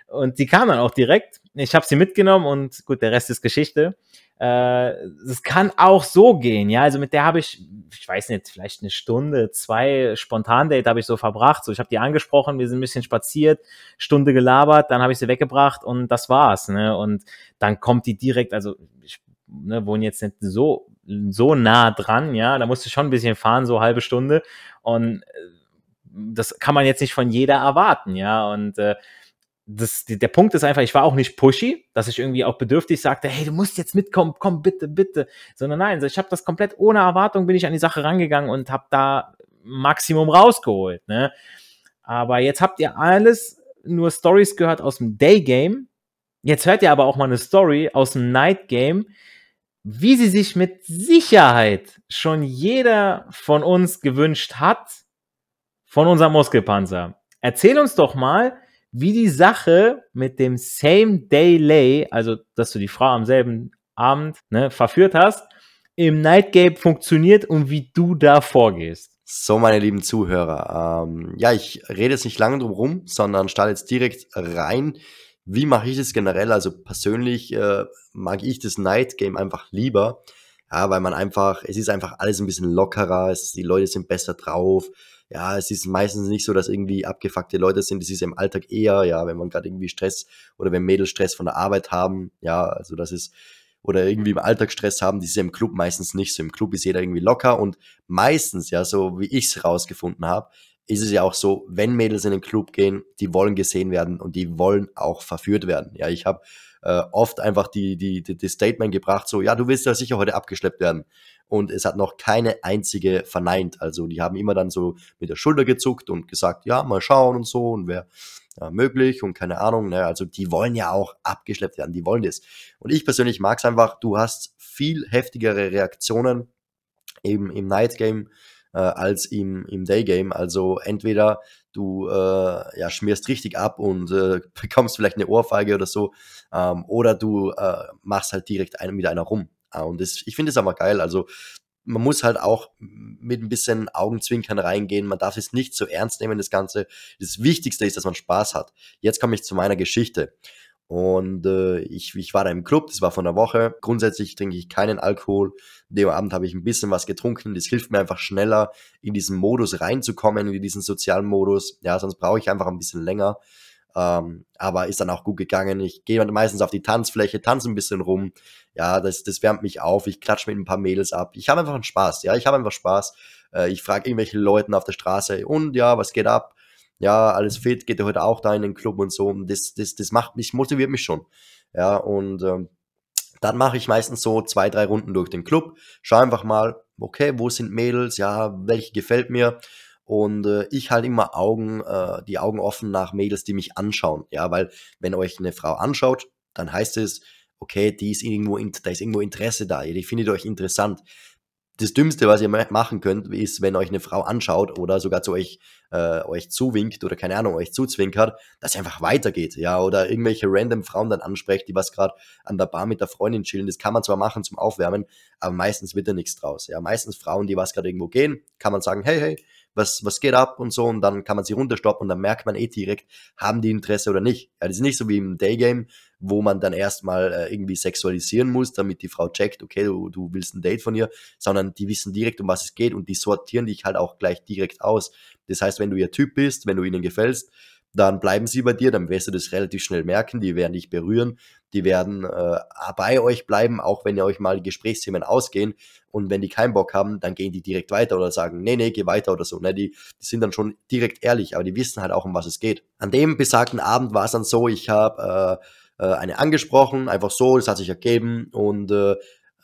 Und 0.08 0.38
sie 0.38 0.48
kam 0.48 0.68
dann 0.68 0.80
auch 0.80 0.92
direkt. 0.92 1.40
Ich 1.54 1.76
habe 1.76 1.86
sie 1.86 1.96
mitgenommen 1.96 2.46
und 2.46 2.84
gut, 2.86 3.02
der 3.02 3.12
Rest 3.12 3.30
ist 3.30 3.42
Geschichte. 3.42 3.96
Äh, 4.42 4.94
es 5.30 5.44
kann 5.44 5.72
auch 5.78 6.04
so 6.04 6.40
gehen, 6.40 6.72
ja. 6.72 6.82
Also 6.82 6.98
mit 6.98 7.14
der 7.14 7.24
habe 7.24 7.38
ich, 7.38 7.62
ich 7.94 8.08
weiß 8.08 8.30
nicht, 8.30 8.50
vielleicht 8.50 8.82
eine 8.82 8.90
Stunde, 8.90 9.52
zwei 9.52 10.16
Spontan-Date 10.16 10.88
habe 10.88 11.00
ich 11.00 11.06
so 11.06 11.16
verbracht. 11.16 11.64
So, 11.64 11.72
ich 11.72 11.78
habe 11.78 11.90
die 11.90 12.00
angesprochen, 12.00 12.58
wir 12.58 12.68
sind 12.68 12.80
ein 12.80 12.82
bisschen 12.82 13.04
spaziert, 13.04 13.60
Stunde 14.00 14.34
gelabert, 14.34 14.90
dann 14.90 15.04
habe 15.04 15.14
ich 15.14 15.20
sie 15.20 15.28
weggebracht 15.28 15.84
und 15.84 16.08
das 16.08 16.28
war's. 16.28 16.70
Ne? 16.70 16.98
Und 16.98 17.24
dann 17.60 17.80
kommt 17.80 18.08
die 18.08 18.18
direkt, 18.18 18.56
also 18.56 18.78
ich 19.04 19.22
ne, 19.46 19.86
wohne 19.86 20.06
jetzt 20.06 20.24
nicht 20.24 20.38
so 20.40 20.88
so 21.30 21.54
nah 21.54 21.92
dran, 21.92 22.34
ja. 22.34 22.58
Da 22.58 22.66
musste 22.66 22.88
ich 22.88 22.94
schon 22.94 23.08
ein 23.08 23.12
bisschen 23.12 23.36
fahren, 23.36 23.68
so 23.68 23.80
halbe 23.80 24.02
Stunde 24.02 24.42
und 24.82 25.22
äh, 25.22 25.28
das 26.14 26.58
kann 26.58 26.74
man 26.74 26.88
jetzt 26.88 27.02
nicht 27.02 27.14
von 27.14 27.30
jeder 27.30 27.58
erwarten, 27.58 28.16
ja. 28.16 28.52
Und 28.52 28.80
äh, 28.80 28.96
das, 29.76 30.06
der 30.06 30.28
Punkt 30.28 30.54
ist 30.54 30.64
einfach, 30.64 30.82
ich 30.82 30.94
war 30.94 31.04
auch 31.04 31.16
nicht 31.16 31.38
pushy, 31.38 31.86
dass 31.94 32.08
ich 32.08 32.20
irgendwie 32.20 32.44
auch 32.44 32.58
bedürftig 32.58 33.02
sagte, 33.02 33.28
hey, 33.28 33.46
du 33.46 33.52
musst 33.52 33.78
jetzt 33.78 33.96
mitkommen, 33.96 34.34
komm 34.38 34.62
bitte, 34.62 34.88
bitte. 34.88 35.28
Sondern 35.56 35.80
nein, 35.80 36.04
ich 36.04 36.18
habe 36.18 36.28
das 36.30 36.46
komplett 36.46 36.76
ohne 36.78 37.00
Erwartung 37.00 37.46
bin 37.46 37.56
ich 37.56 37.66
an 37.66 37.74
die 37.74 37.80
Sache 37.80 38.04
rangegangen 38.04 38.50
und 38.50 38.70
habe 38.70 38.86
da 38.90 39.34
Maximum 39.64 40.30
rausgeholt. 40.30 41.08
Ne? 41.08 41.32
Aber 42.04 42.40
jetzt 42.40 42.62
habt 42.62 42.80
ihr 42.80 42.98
alles 42.98 43.62
nur 43.84 44.12
Stories 44.12 44.56
gehört 44.56 44.82
aus 44.82 44.98
dem 44.98 45.18
Daygame. 45.18 45.86
Jetzt 46.44 46.66
hört 46.66 46.82
ihr 46.82 46.92
aber 46.92 47.06
auch 47.06 47.16
mal 47.16 47.26
eine 47.26 47.38
Story 47.38 47.90
aus 47.94 48.12
dem 48.12 48.32
Night 48.32 48.68
Game, 48.68 49.08
wie 49.84 50.16
sie 50.16 50.30
sich 50.30 50.56
mit 50.56 50.84
Sicherheit 50.86 52.02
schon 52.10 52.44
jeder 52.44 53.26
von 53.30 53.64
uns 53.64 54.02
gewünscht 54.02 54.56
hat 54.56 54.92
von 55.86 56.08
unserem 56.08 56.34
Muskelpanzer. 56.34 57.20
Erzähl 57.42 57.80
uns 57.80 57.96
doch 57.96 58.16
mal, 58.16 58.61
wie 58.92 59.14
die 59.14 59.30
Sache 59.30 60.04
mit 60.14 60.40
dem 60.40 60.58
Same 60.58 61.20
Day 61.22 61.58
Lay, 61.58 62.08
also 62.12 62.38
dass 62.56 62.72
du 62.72 62.80
die 62.80 62.88
Frau 62.88 63.06
am 63.06 63.26
selben 63.26 63.72
Abend 63.96 64.38
ne, 64.50 64.70
verführt 64.72 65.16
hast, 65.16 65.48
im 65.96 66.22
Night 66.22 66.52
Game 66.52 66.76
funktioniert 66.76 67.46
und 67.46 67.70
wie 67.70 67.92
du 67.94 68.16
da 68.16 68.42
vorgehst. 68.42 69.18
So, 69.24 69.60
meine 69.60 69.80
lieben 69.80 70.02
Zuhörer, 70.02 71.06
ähm, 71.06 71.34
ja, 71.38 71.54
ich 71.54 71.82
rede 71.88 72.14
jetzt 72.14 72.26
nicht 72.26 72.40
lange 72.40 72.60
drum 72.60 72.72
rum, 72.72 73.02
sondern 73.06 73.48
starte 73.48 73.70
jetzt 73.70 73.90
direkt 73.90 74.28
rein. 74.34 74.98
Wie 75.46 75.66
mache 75.66 75.90
ich 75.90 75.98
das 75.98 76.12
generell? 76.12 76.52
Also 76.52 76.84
persönlich 76.84 77.54
äh, 77.54 77.86
mag 78.14 78.44
ich 78.44 78.60
das 78.60 78.78
Night 78.78 79.18
Game 79.18 79.38
einfach 79.38 79.68
lieber, 79.72 80.22
ja, 80.70 80.90
weil 80.90 81.00
man 81.00 81.14
einfach, 81.14 81.64
es 81.64 81.78
ist 81.78 81.90
einfach 81.90 82.16
alles 82.20 82.40
ein 82.40 82.46
bisschen 82.46 82.70
lockerer, 82.72 83.30
es, 83.32 83.52
die 83.52 83.64
Leute 83.64 83.88
sind 83.88 84.08
besser 84.10 84.34
drauf, 84.34 84.88
ja, 85.34 85.58
es 85.58 85.72
ist 85.72 85.86
meistens 85.86 86.28
nicht 86.28 86.44
so, 86.44 86.54
dass 86.54 86.68
irgendwie 86.68 87.06
abgefuckte 87.06 87.58
Leute 87.58 87.82
sind. 87.82 88.04
Es 88.04 88.10
ist 88.10 88.22
im 88.22 88.38
Alltag 88.38 88.70
eher, 88.70 89.06
ja, 89.06 89.26
wenn 89.26 89.38
man 89.38 89.50
gerade 89.50 89.70
irgendwie 89.70 89.88
Stress 89.88 90.26
oder 90.58 90.74
wenn 90.74 90.84
Mädels 90.84 91.10
Stress 91.10 91.34
von 91.34 91.46
der 91.46 91.56
Arbeit 91.56 91.90
haben, 91.92 92.32
ja, 92.42 92.66
also 92.66 92.98
das 92.98 93.14
ist, 93.14 93.34
oder 93.82 94.08
irgendwie 94.08 94.32
im 94.32 94.38
Alltag 94.38 94.74
Stress 94.74 95.02
haben, 95.02 95.22
die 95.22 95.28
ist 95.28 95.38
im 95.38 95.54
Club 95.54 95.72
meistens 95.74 96.14
nicht 96.14 96.36
so. 96.36 96.44
Im 96.44 96.52
Club 96.52 96.74
ist 96.74 96.84
jeder 96.84 97.02
irgendwie 97.02 97.22
locker 97.22 97.60
und 97.60 97.78
meistens, 98.08 98.72
ja, 98.72 98.84
so 98.84 99.22
wie 99.22 99.28
ich 99.28 99.46
es 99.46 99.64
rausgefunden 99.64 100.26
habe, 100.26 100.50
ist 100.86 101.02
es 101.02 101.12
ja 101.12 101.24
auch 101.24 101.34
so, 101.34 101.66
wenn 101.70 101.96
Mädels 101.96 102.26
in 102.26 102.32
den 102.32 102.42
Club 102.42 102.74
gehen, 102.74 103.04
die 103.22 103.34
wollen 103.34 103.56
gesehen 103.56 103.92
werden 103.92 104.20
und 104.20 104.36
die 104.36 104.60
wollen 104.60 104.90
auch 104.96 105.22
verführt 105.22 105.66
werden. 105.66 105.94
Ja, 105.96 106.10
ich 106.10 106.26
habe 106.26 106.42
äh, 106.82 107.04
oft 107.14 107.40
einfach 107.40 107.70
die, 107.70 107.96
die, 107.96 108.22
die, 108.22 108.36
die 108.36 108.50
Statement 108.50 108.92
gebracht, 108.92 109.30
so, 109.30 109.42
ja, 109.42 109.56
du 109.56 109.68
willst 109.68 109.86
ja 109.86 109.94
sicher 109.94 110.18
heute 110.18 110.36
abgeschleppt 110.36 110.82
werden. 110.82 111.06
Und 111.52 111.70
es 111.70 111.84
hat 111.84 111.98
noch 111.98 112.16
keine 112.16 112.64
einzige 112.64 113.24
verneint. 113.26 113.82
Also 113.82 114.08
die 114.08 114.22
haben 114.22 114.38
immer 114.38 114.54
dann 114.54 114.70
so 114.70 114.96
mit 115.20 115.30
der 115.30 115.36
Schulter 115.36 115.66
gezuckt 115.66 116.10
und 116.10 116.30
gesagt, 116.30 116.66
ja, 116.66 116.82
mal 116.84 117.02
schauen 117.02 117.36
und 117.36 117.44
so 117.46 117.72
und 117.72 117.88
wer 117.90 118.08
ja, 118.58 118.72
möglich 118.72 119.22
und 119.22 119.34
keine 119.34 119.60
Ahnung. 119.60 119.90
Ne? 119.90 120.06
Also 120.06 120.24
die 120.24 120.50
wollen 120.50 120.76
ja 120.76 120.92
auch 120.92 121.14
abgeschleppt 121.24 121.78
werden, 121.78 121.92
die 121.92 122.06
wollen 122.06 122.24
das. 122.24 122.40
Und 122.80 122.94
ich 122.94 123.04
persönlich 123.04 123.42
mag 123.42 123.58
es 123.58 123.66
einfach, 123.66 124.00
du 124.00 124.18
hast 124.18 124.54
viel 124.58 125.06
heftigere 125.10 125.74
Reaktionen 125.74 126.48
eben 127.22 127.52
im 127.52 127.68
Night 127.68 127.98
Game 127.98 128.30
äh, 128.74 128.80
als 128.80 129.26
im, 129.26 129.66
im 129.66 129.84
Day 129.84 130.06
Game. 130.06 130.32
Also 130.32 130.80
entweder 130.80 131.42
du 131.74 132.08
äh, 132.08 132.80
ja, 132.80 132.90
schmierst 132.90 133.28
richtig 133.28 133.58
ab 133.58 133.78
und 133.78 134.10
äh, 134.10 134.40
bekommst 134.62 134.96
vielleicht 134.96 135.18
eine 135.18 135.28
Ohrfeige 135.28 135.76
oder 135.76 135.86
so, 135.86 136.14
ähm, 136.54 136.86
oder 136.88 137.14
du 137.14 137.52
äh, 137.52 137.88
machst 138.04 138.32
halt 138.32 138.48
direkt 138.48 138.80
einen 138.80 138.96
mit 138.96 139.06
einer 139.06 139.24
rum. 139.24 139.50
Äh, 139.72 139.82
und 139.82 140.02
das, 140.02 140.24
ich 140.26 140.36
finde 140.36 140.50
es 140.50 140.58
aber 140.58 140.74
geil. 140.74 141.02
Also 141.02 141.28
man 141.84 142.02
muss 142.02 142.24
halt 142.24 142.40
auch 142.40 142.70
mit 142.80 143.42
ein 143.42 143.50
bisschen 143.50 143.90
Augenzwinkern 143.90 144.60
reingehen. 144.60 145.08
Man 145.08 145.20
darf 145.20 145.38
es 145.38 145.54
nicht 145.54 145.76
so 145.76 145.86
ernst 145.86 146.22
nehmen, 146.22 146.38
das 146.38 146.50
Ganze. 146.50 146.88
Das 147.20 147.42
Wichtigste 147.42 147.86
ist, 147.86 147.98
dass 147.98 148.06
man 148.06 148.16
Spaß 148.16 148.54
hat. 148.54 148.72
Jetzt 149.00 149.20
komme 149.20 149.36
ich 149.36 149.44
zu 149.44 149.56
meiner 149.56 149.76
Geschichte. 149.76 150.34
Und 150.88 151.46
äh, 151.46 151.80
ich, 151.80 152.16
ich 152.16 152.34
war 152.34 152.44
da 152.44 152.52
im 152.52 152.66
Club, 152.66 152.88
das 152.88 153.02
war 153.02 153.12
von 153.12 153.24
der 153.24 153.36
Woche. 153.36 153.76
Grundsätzlich 153.80 154.36
trinke 154.36 154.58
ich 154.58 154.68
keinen 154.68 155.00
Alkohol. 155.00 155.54
Dem 155.88 156.10
Abend 156.10 156.34
habe 156.34 156.46
ich 156.46 156.54
ein 156.54 156.66
bisschen 156.66 156.92
was 156.92 157.06
getrunken. 157.06 157.56
Das 157.56 157.66
hilft 157.66 157.92
mir 157.92 158.00
einfach 158.00 158.20
schneller, 158.20 158.74
in 159.02 159.14
diesen 159.14 159.38
Modus 159.38 159.80
reinzukommen, 159.80 160.54
in 160.54 160.62
diesen 160.62 160.82
sozialen 160.82 161.26
Modus. 161.26 161.80
Ja, 161.82 161.98
sonst 161.98 162.16
brauche 162.20 162.40
ich 162.40 162.50
einfach 162.50 162.68
ein 162.68 162.78
bisschen 162.78 163.04
länger. 163.04 163.38
Ähm, 163.96 164.46
aber 164.58 164.88
ist 164.88 165.02
dann 165.02 165.10
auch 165.10 165.24
gut 165.24 165.38
gegangen. 165.38 165.80
Ich 165.80 166.06
gehe 166.06 166.24
meistens 166.26 166.62
auf 166.62 166.72
die 166.72 166.82
Tanzfläche, 166.82 167.42
tanze 167.42 167.70
ein 167.70 167.76
bisschen 167.76 168.02
rum. 168.02 168.32
Ja, 168.74 169.00
das, 169.00 169.24
das 169.24 169.44
wärmt 169.44 169.64
mich 169.64 169.82
auf. 169.82 170.08
Ich 170.08 170.22
klatsche 170.22 170.50
mit 170.50 170.58
ein 170.58 170.66
paar 170.66 170.78
Mädels 170.78 171.14
ab. 171.14 171.32
Ich 171.36 171.50
habe 171.50 171.60
einfach 171.60 171.74
einen 171.74 171.84
Spaß. 171.84 172.24
Ja, 172.24 172.36
ich 172.36 172.46
habe 172.48 172.58
einfach 172.58 172.72
Spaß. 172.72 173.14
Äh, 173.54 173.72
ich 173.72 173.82
frage 173.82 174.10
irgendwelche 174.10 174.38
Leuten 174.38 174.74
auf 174.74 174.84
der 174.84 174.94
Straße 174.94 175.46
und 175.46 175.76
ja, 175.76 175.98
was 175.98 176.14
geht 176.14 176.28
ab? 176.28 176.56
Ja, 177.00 177.32
alles 177.32 177.58
fit, 177.58 177.88
geht 177.88 178.00
ihr 178.00 178.06
heute 178.06 178.24
auch 178.24 178.42
da 178.42 178.54
in 178.54 178.62
den 178.62 178.76
Club 178.76 179.00
und 179.00 179.12
so. 179.12 179.28
Und 179.28 179.50
das, 179.50 179.74
das, 179.74 179.96
das 179.96 180.12
macht 180.12 180.36
mich, 180.36 180.54
motiviert 180.54 180.90
mich 180.90 181.04
schon. 181.04 181.26
Ja, 181.74 181.98
und 181.98 182.44
ähm, 182.44 182.70
dann 183.42 183.58
mache 183.58 183.76
ich 183.76 183.88
meistens 183.88 184.22
so 184.22 184.42
zwei, 184.44 184.70
drei 184.70 184.86
Runden 184.86 185.14
durch 185.14 185.30
den 185.30 185.44
Club. 185.44 185.78
Schau 186.04 186.18
einfach 186.18 186.44
mal, 186.44 186.76
okay, 187.00 187.34
wo 187.38 187.50
sind 187.50 187.72
Mädels? 187.72 188.18
Ja, 188.18 188.56
welche 188.66 188.94
gefällt 188.94 189.32
mir? 189.32 189.60
Und 190.12 190.46
äh, 190.46 190.68
ich 190.72 190.92
halt 190.92 191.06
immer 191.06 191.38
Augen, 191.38 191.80
äh, 191.80 192.22
die 192.28 192.38
Augen 192.38 192.60
offen 192.60 192.92
nach 192.92 193.14
Mädels, 193.14 193.46
die 193.46 193.54
mich 193.54 193.78
anschauen. 193.78 194.26
Ja, 194.30 194.52
weil 194.52 194.70
wenn 195.00 195.16
euch 195.16 195.40
eine 195.40 195.54
Frau 195.54 195.76
anschaut, 195.76 196.28
dann 196.54 196.74
heißt 196.74 196.98
es, 196.98 197.22
okay, 197.60 197.96
die 197.96 198.12
ist 198.12 198.22
irgendwo, 198.22 198.58
da 198.58 198.90
ist 198.90 199.00
irgendwo 199.00 199.22
Interesse 199.22 199.68
da, 199.68 199.84
die 199.84 200.04
findet 200.04 200.28
euch 200.28 200.44
interessant. 200.44 201.00
Das 201.78 201.94
Dümmste, 201.94 202.28
was 202.28 202.42
ihr 202.42 202.50
machen 202.50 203.00
könnt, 203.00 203.34
ist, 203.34 203.62
wenn 203.62 203.78
euch 203.78 203.88
eine 203.88 204.02
Frau 204.02 204.20
anschaut 204.20 204.78
oder 204.78 205.00
sogar 205.00 205.22
zu 205.22 205.32
euch, 205.32 205.60
äh, 205.92 206.22
euch 206.26 206.52
zuwinkt 206.52 207.06
oder 207.06 207.16
keine 207.16 207.38
Ahnung, 207.38 207.56
euch 207.56 207.72
zuzwinkert, 207.72 208.38
dass 208.60 208.76
ihr 208.76 208.80
einfach 208.80 209.00
weitergeht, 209.00 209.56
ja, 209.56 209.82
oder 209.82 210.10
irgendwelche 210.10 210.48
random 210.50 210.84
Frauen 210.84 211.10
dann 211.10 211.22
ansprecht, 211.22 211.70
die 211.70 211.74
was 211.74 211.94
gerade 211.94 212.14
an 212.44 212.58
der 212.58 212.66
Bar 212.66 212.86
mit 212.86 213.00
der 213.00 213.08
Freundin 213.08 213.44
chillen. 213.44 213.66
Das 213.66 213.78
kann 213.78 213.94
man 213.94 214.04
zwar 214.04 214.18
machen 214.18 214.44
zum 214.44 214.60
Aufwärmen, 214.60 215.06
aber 215.40 215.56
meistens 215.56 215.96
wird 215.96 216.10
da 216.10 216.14
nichts 216.14 216.36
draus. 216.36 216.68
Ja, 216.68 216.82
meistens 216.82 217.16
Frauen, 217.16 217.48
die 217.48 217.56
was 217.56 217.74
gerade 217.74 217.88
irgendwo 217.88 218.10
gehen, 218.10 218.42
kann 218.60 218.74
man 218.74 218.82
sagen, 218.82 219.04
hey, 219.04 219.20
hey, 219.20 219.38
was, 219.74 220.04
was 220.04 220.20
geht 220.20 220.34
ab 220.34 220.60
und 220.60 220.72
so 220.72 220.86
und 220.86 221.02
dann 221.02 221.24
kann 221.24 221.36
man 221.36 221.46
sie 221.46 221.54
runterstoppen 221.54 222.06
und 222.06 222.10
dann 222.10 222.20
merkt 222.20 222.46
man 222.46 222.56
eh 222.56 222.68
direkt, 222.68 223.06
haben 223.38 223.62
die 223.62 223.72
Interesse 223.72 224.10
oder 224.10 224.22
nicht. 224.22 224.52
Ja, 224.62 224.68
das 224.68 224.78
ist 224.78 224.82
nicht 224.82 224.98
so 224.98 225.08
wie 225.08 225.18
im 225.18 225.38
Daygame, 225.38 225.88
wo 226.20 226.42
man 226.42 226.60
dann 226.60 226.74
erstmal 226.74 227.34
äh, 227.34 227.54
irgendwie 227.54 227.76
sexualisieren 227.76 228.52
muss, 228.52 228.74
damit 228.74 229.02
die 229.02 229.08
Frau 229.08 229.30
checkt, 229.30 229.64
okay, 229.64 229.86
du, 229.86 230.10
du 230.10 230.30
willst 230.34 230.56
ein 230.56 230.62
Date 230.62 230.82
von 230.82 230.96
ihr, 230.96 231.10
sondern 231.38 231.74
die 231.74 231.88
wissen 231.88 232.14
direkt, 232.14 232.42
um 232.42 232.48
was 232.48 232.64
es 232.64 232.76
geht 232.76 232.94
und 232.94 233.10
die 233.10 233.16
sortieren 233.16 233.66
dich 233.66 233.86
halt 233.86 233.96
auch 233.96 234.18
gleich 234.18 234.44
direkt 234.44 234.82
aus. 234.82 235.12
Das 235.48 235.62
heißt, 235.62 235.80
wenn 235.80 235.90
du 235.90 235.98
ihr 235.98 236.12
Typ 236.12 236.36
bist, 236.36 236.68
wenn 236.68 236.78
du 236.78 236.84
ihnen 236.84 237.02
gefällst, 237.02 237.52
dann 237.94 238.20
bleiben 238.20 238.48
sie 238.48 238.62
bei 238.62 238.74
dir, 238.74 238.92
dann 238.92 239.10
wirst 239.10 239.28
du 239.28 239.32
das 239.32 239.52
relativ 239.52 239.84
schnell 239.84 240.04
merken, 240.04 240.40
die 240.40 240.56
werden 240.56 240.74
dich 240.74 240.90
berühren, 240.90 241.38
die 241.74 241.84
werden 241.84 242.26
äh, 242.26 242.60
bei 242.96 243.20
euch 243.20 243.48
bleiben, 243.48 243.80
auch 243.80 244.06
wenn 244.06 244.18
ihr 244.18 244.26
euch 244.26 244.40
mal 244.40 244.58
die 244.58 244.64
Gesprächsthemen 244.64 245.24
ausgehen 245.24 245.74
und 246.12 246.30
wenn 246.30 246.42
die 246.42 246.50
keinen 246.50 246.74
Bock 246.74 246.94
haben, 246.94 247.20
dann 247.20 247.36
gehen 247.36 247.52
die 247.52 247.62
direkt 247.62 247.92
weiter 247.92 248.18
oder 248.18 248.32
sagen, 248.32 248.62
nee, 248.62 248.76
nee, 248.76 248.92
geh 248.92 249.06
weiter 249.06 249.32
oder 249.32 249.46
so. 249.46 249.60
Ne? 249.60 249.74
Die, 249.74 249.92
die 249.92 250.26
sind 250.26 250.42
dann 250.42 250.52
schon 250.52 250.78
direkt 250.92 251.24
ehrlich, 251.24 251.56
aber 251.56 251.64
die 251.64 251.76
wissen 251.76 252.02
halt 252.02 252.12
auch, 252.12 252.26
um 252.26 252.34
was 252.34 252.46
es 252.46 252.60
geht. 252.60 252.84
An 253.00 253.12
dem 253.12 253.38
besagten 253.38 253.80
Abend 253.80 254.14
war 254.14 254.26
es 254.26 254.32
dann 254.32 254.44
so, 254.44 254.68
ich 254.68 254.90
habe 254.90 255.60
äh, 256.00 256.06
äh, 256.06 256.14
eine 256.14 256.40
angesprochen, 256.40 257.10
einfach 257.10 257.32
so, 257.32 257.58
das 257.58 257.68
hat 257.68 257.78
sich 257.78 257.90
ergeben 257.90 258.50
und 258.52 258.92
äh, 258.92 259.16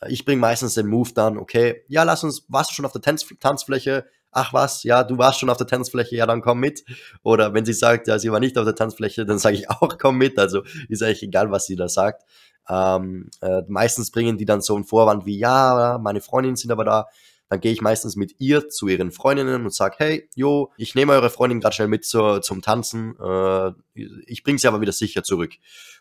ich 0.07 0.25
bringe 0.25 0.39
meistens 0.39 0.75
den 0.75 0.87
Move 0.87 1.11
dann, 1.13 1.37
okay, 1.37 1.83
ja, 1.87 2.03
lass 2.03 2.23
uns, 2.23 2.45
warst 2.49 2.69
du 2.69 2.75
schon 2.75 2.85
auf 2.85 2.91
der 2.91 3.01
Tanz 3.01 3.25
Tanzfläche? 3.39 4.05
Ach 4.31 4.53
was, 4.53 4.83
ja, 4.83 5.03
du 5.03 5.17
warst 5.17 5.39
schon 5.39 5.49
auf 5.49 5.57
der 5.57 5.67
Tanzfläche, 5.67 6.15
ja, 6.15 6.25
dann 6.25 6.41
komm 6.41 6.59
mit. 6.59 6.83
Oder 7.23 7.53
wenn 7.53 7.65
sie 7.65 7.73
sagt, 7.73 8.07
ja, 8.07 8.19
sie 8.19 8.31
war 8.31 8.39
nicht 8.39 8.57
auf 8.57 8.65
der 8.65 8.75
Tanzfläche, 8.75 9.25
dann 9.25 9.39
sage 9.39 9.55
ich 9.57 9.69
auch, 9.69 9.97
komm 9.97 10.17
mit. 10.17 10.37
Also 10.37 10.63
ist 10.89 11.03
eigentlich 11.03 11.23
egal, 11.23 11.51
was 11.51 11.65
sie 11.65 11.75
da 11.75 11.87
sagt. 11.87 12.23
Ähm, 12.69 13.29
äh, 13.41 13.61
meistens 13.67 14.11
bringen 14.11 14.37
die 14.37 14.45
dann 14.45 14.61
so 14.61 14.75
einen 14.75 14.83
Vorwand 14.83 15.25
wie, 15.25 15.37
ja, 15.37 15.99
meine 16.01 16.21
Freundinnen 16.21 16.57
sind 16.57 16.71
aber 16.71 16.83
da. 16.83 17.07
Dann 17.49 17.61
gehe 17.61 17.71
ich 17.71 17.81
meistens 17.81 18.17
mit 18.17 18.35
ihr 18.39 18.67
zu 18.67 18.89
ihren 18.89 19.11
Freundinnen 19.11 19.63
und 19.63 19.73
sage, 19.73 19.95
hey, 19.99 20.29
jo, 20.35 20.73
ich 20.75 20.95
nehme 20.95 21.13
eure 21.13 21.29
Freundin 21.29 21.61
gerade 21.61 21.75
schnell 21.75 21.87
mit 21.87 22.03
zur, 22.03 22.41
zum 22.41 22.61
Tanzen. 22.61 23.15
Äh, 23.19 23.71
ich 24.25 24.43
bringe 24.43 24.59
sie 24.59 24.67
aber 24.67 24.81
wieder 24.81 24.91
sicher 24.91 25.23
zurück. 25.23 25.53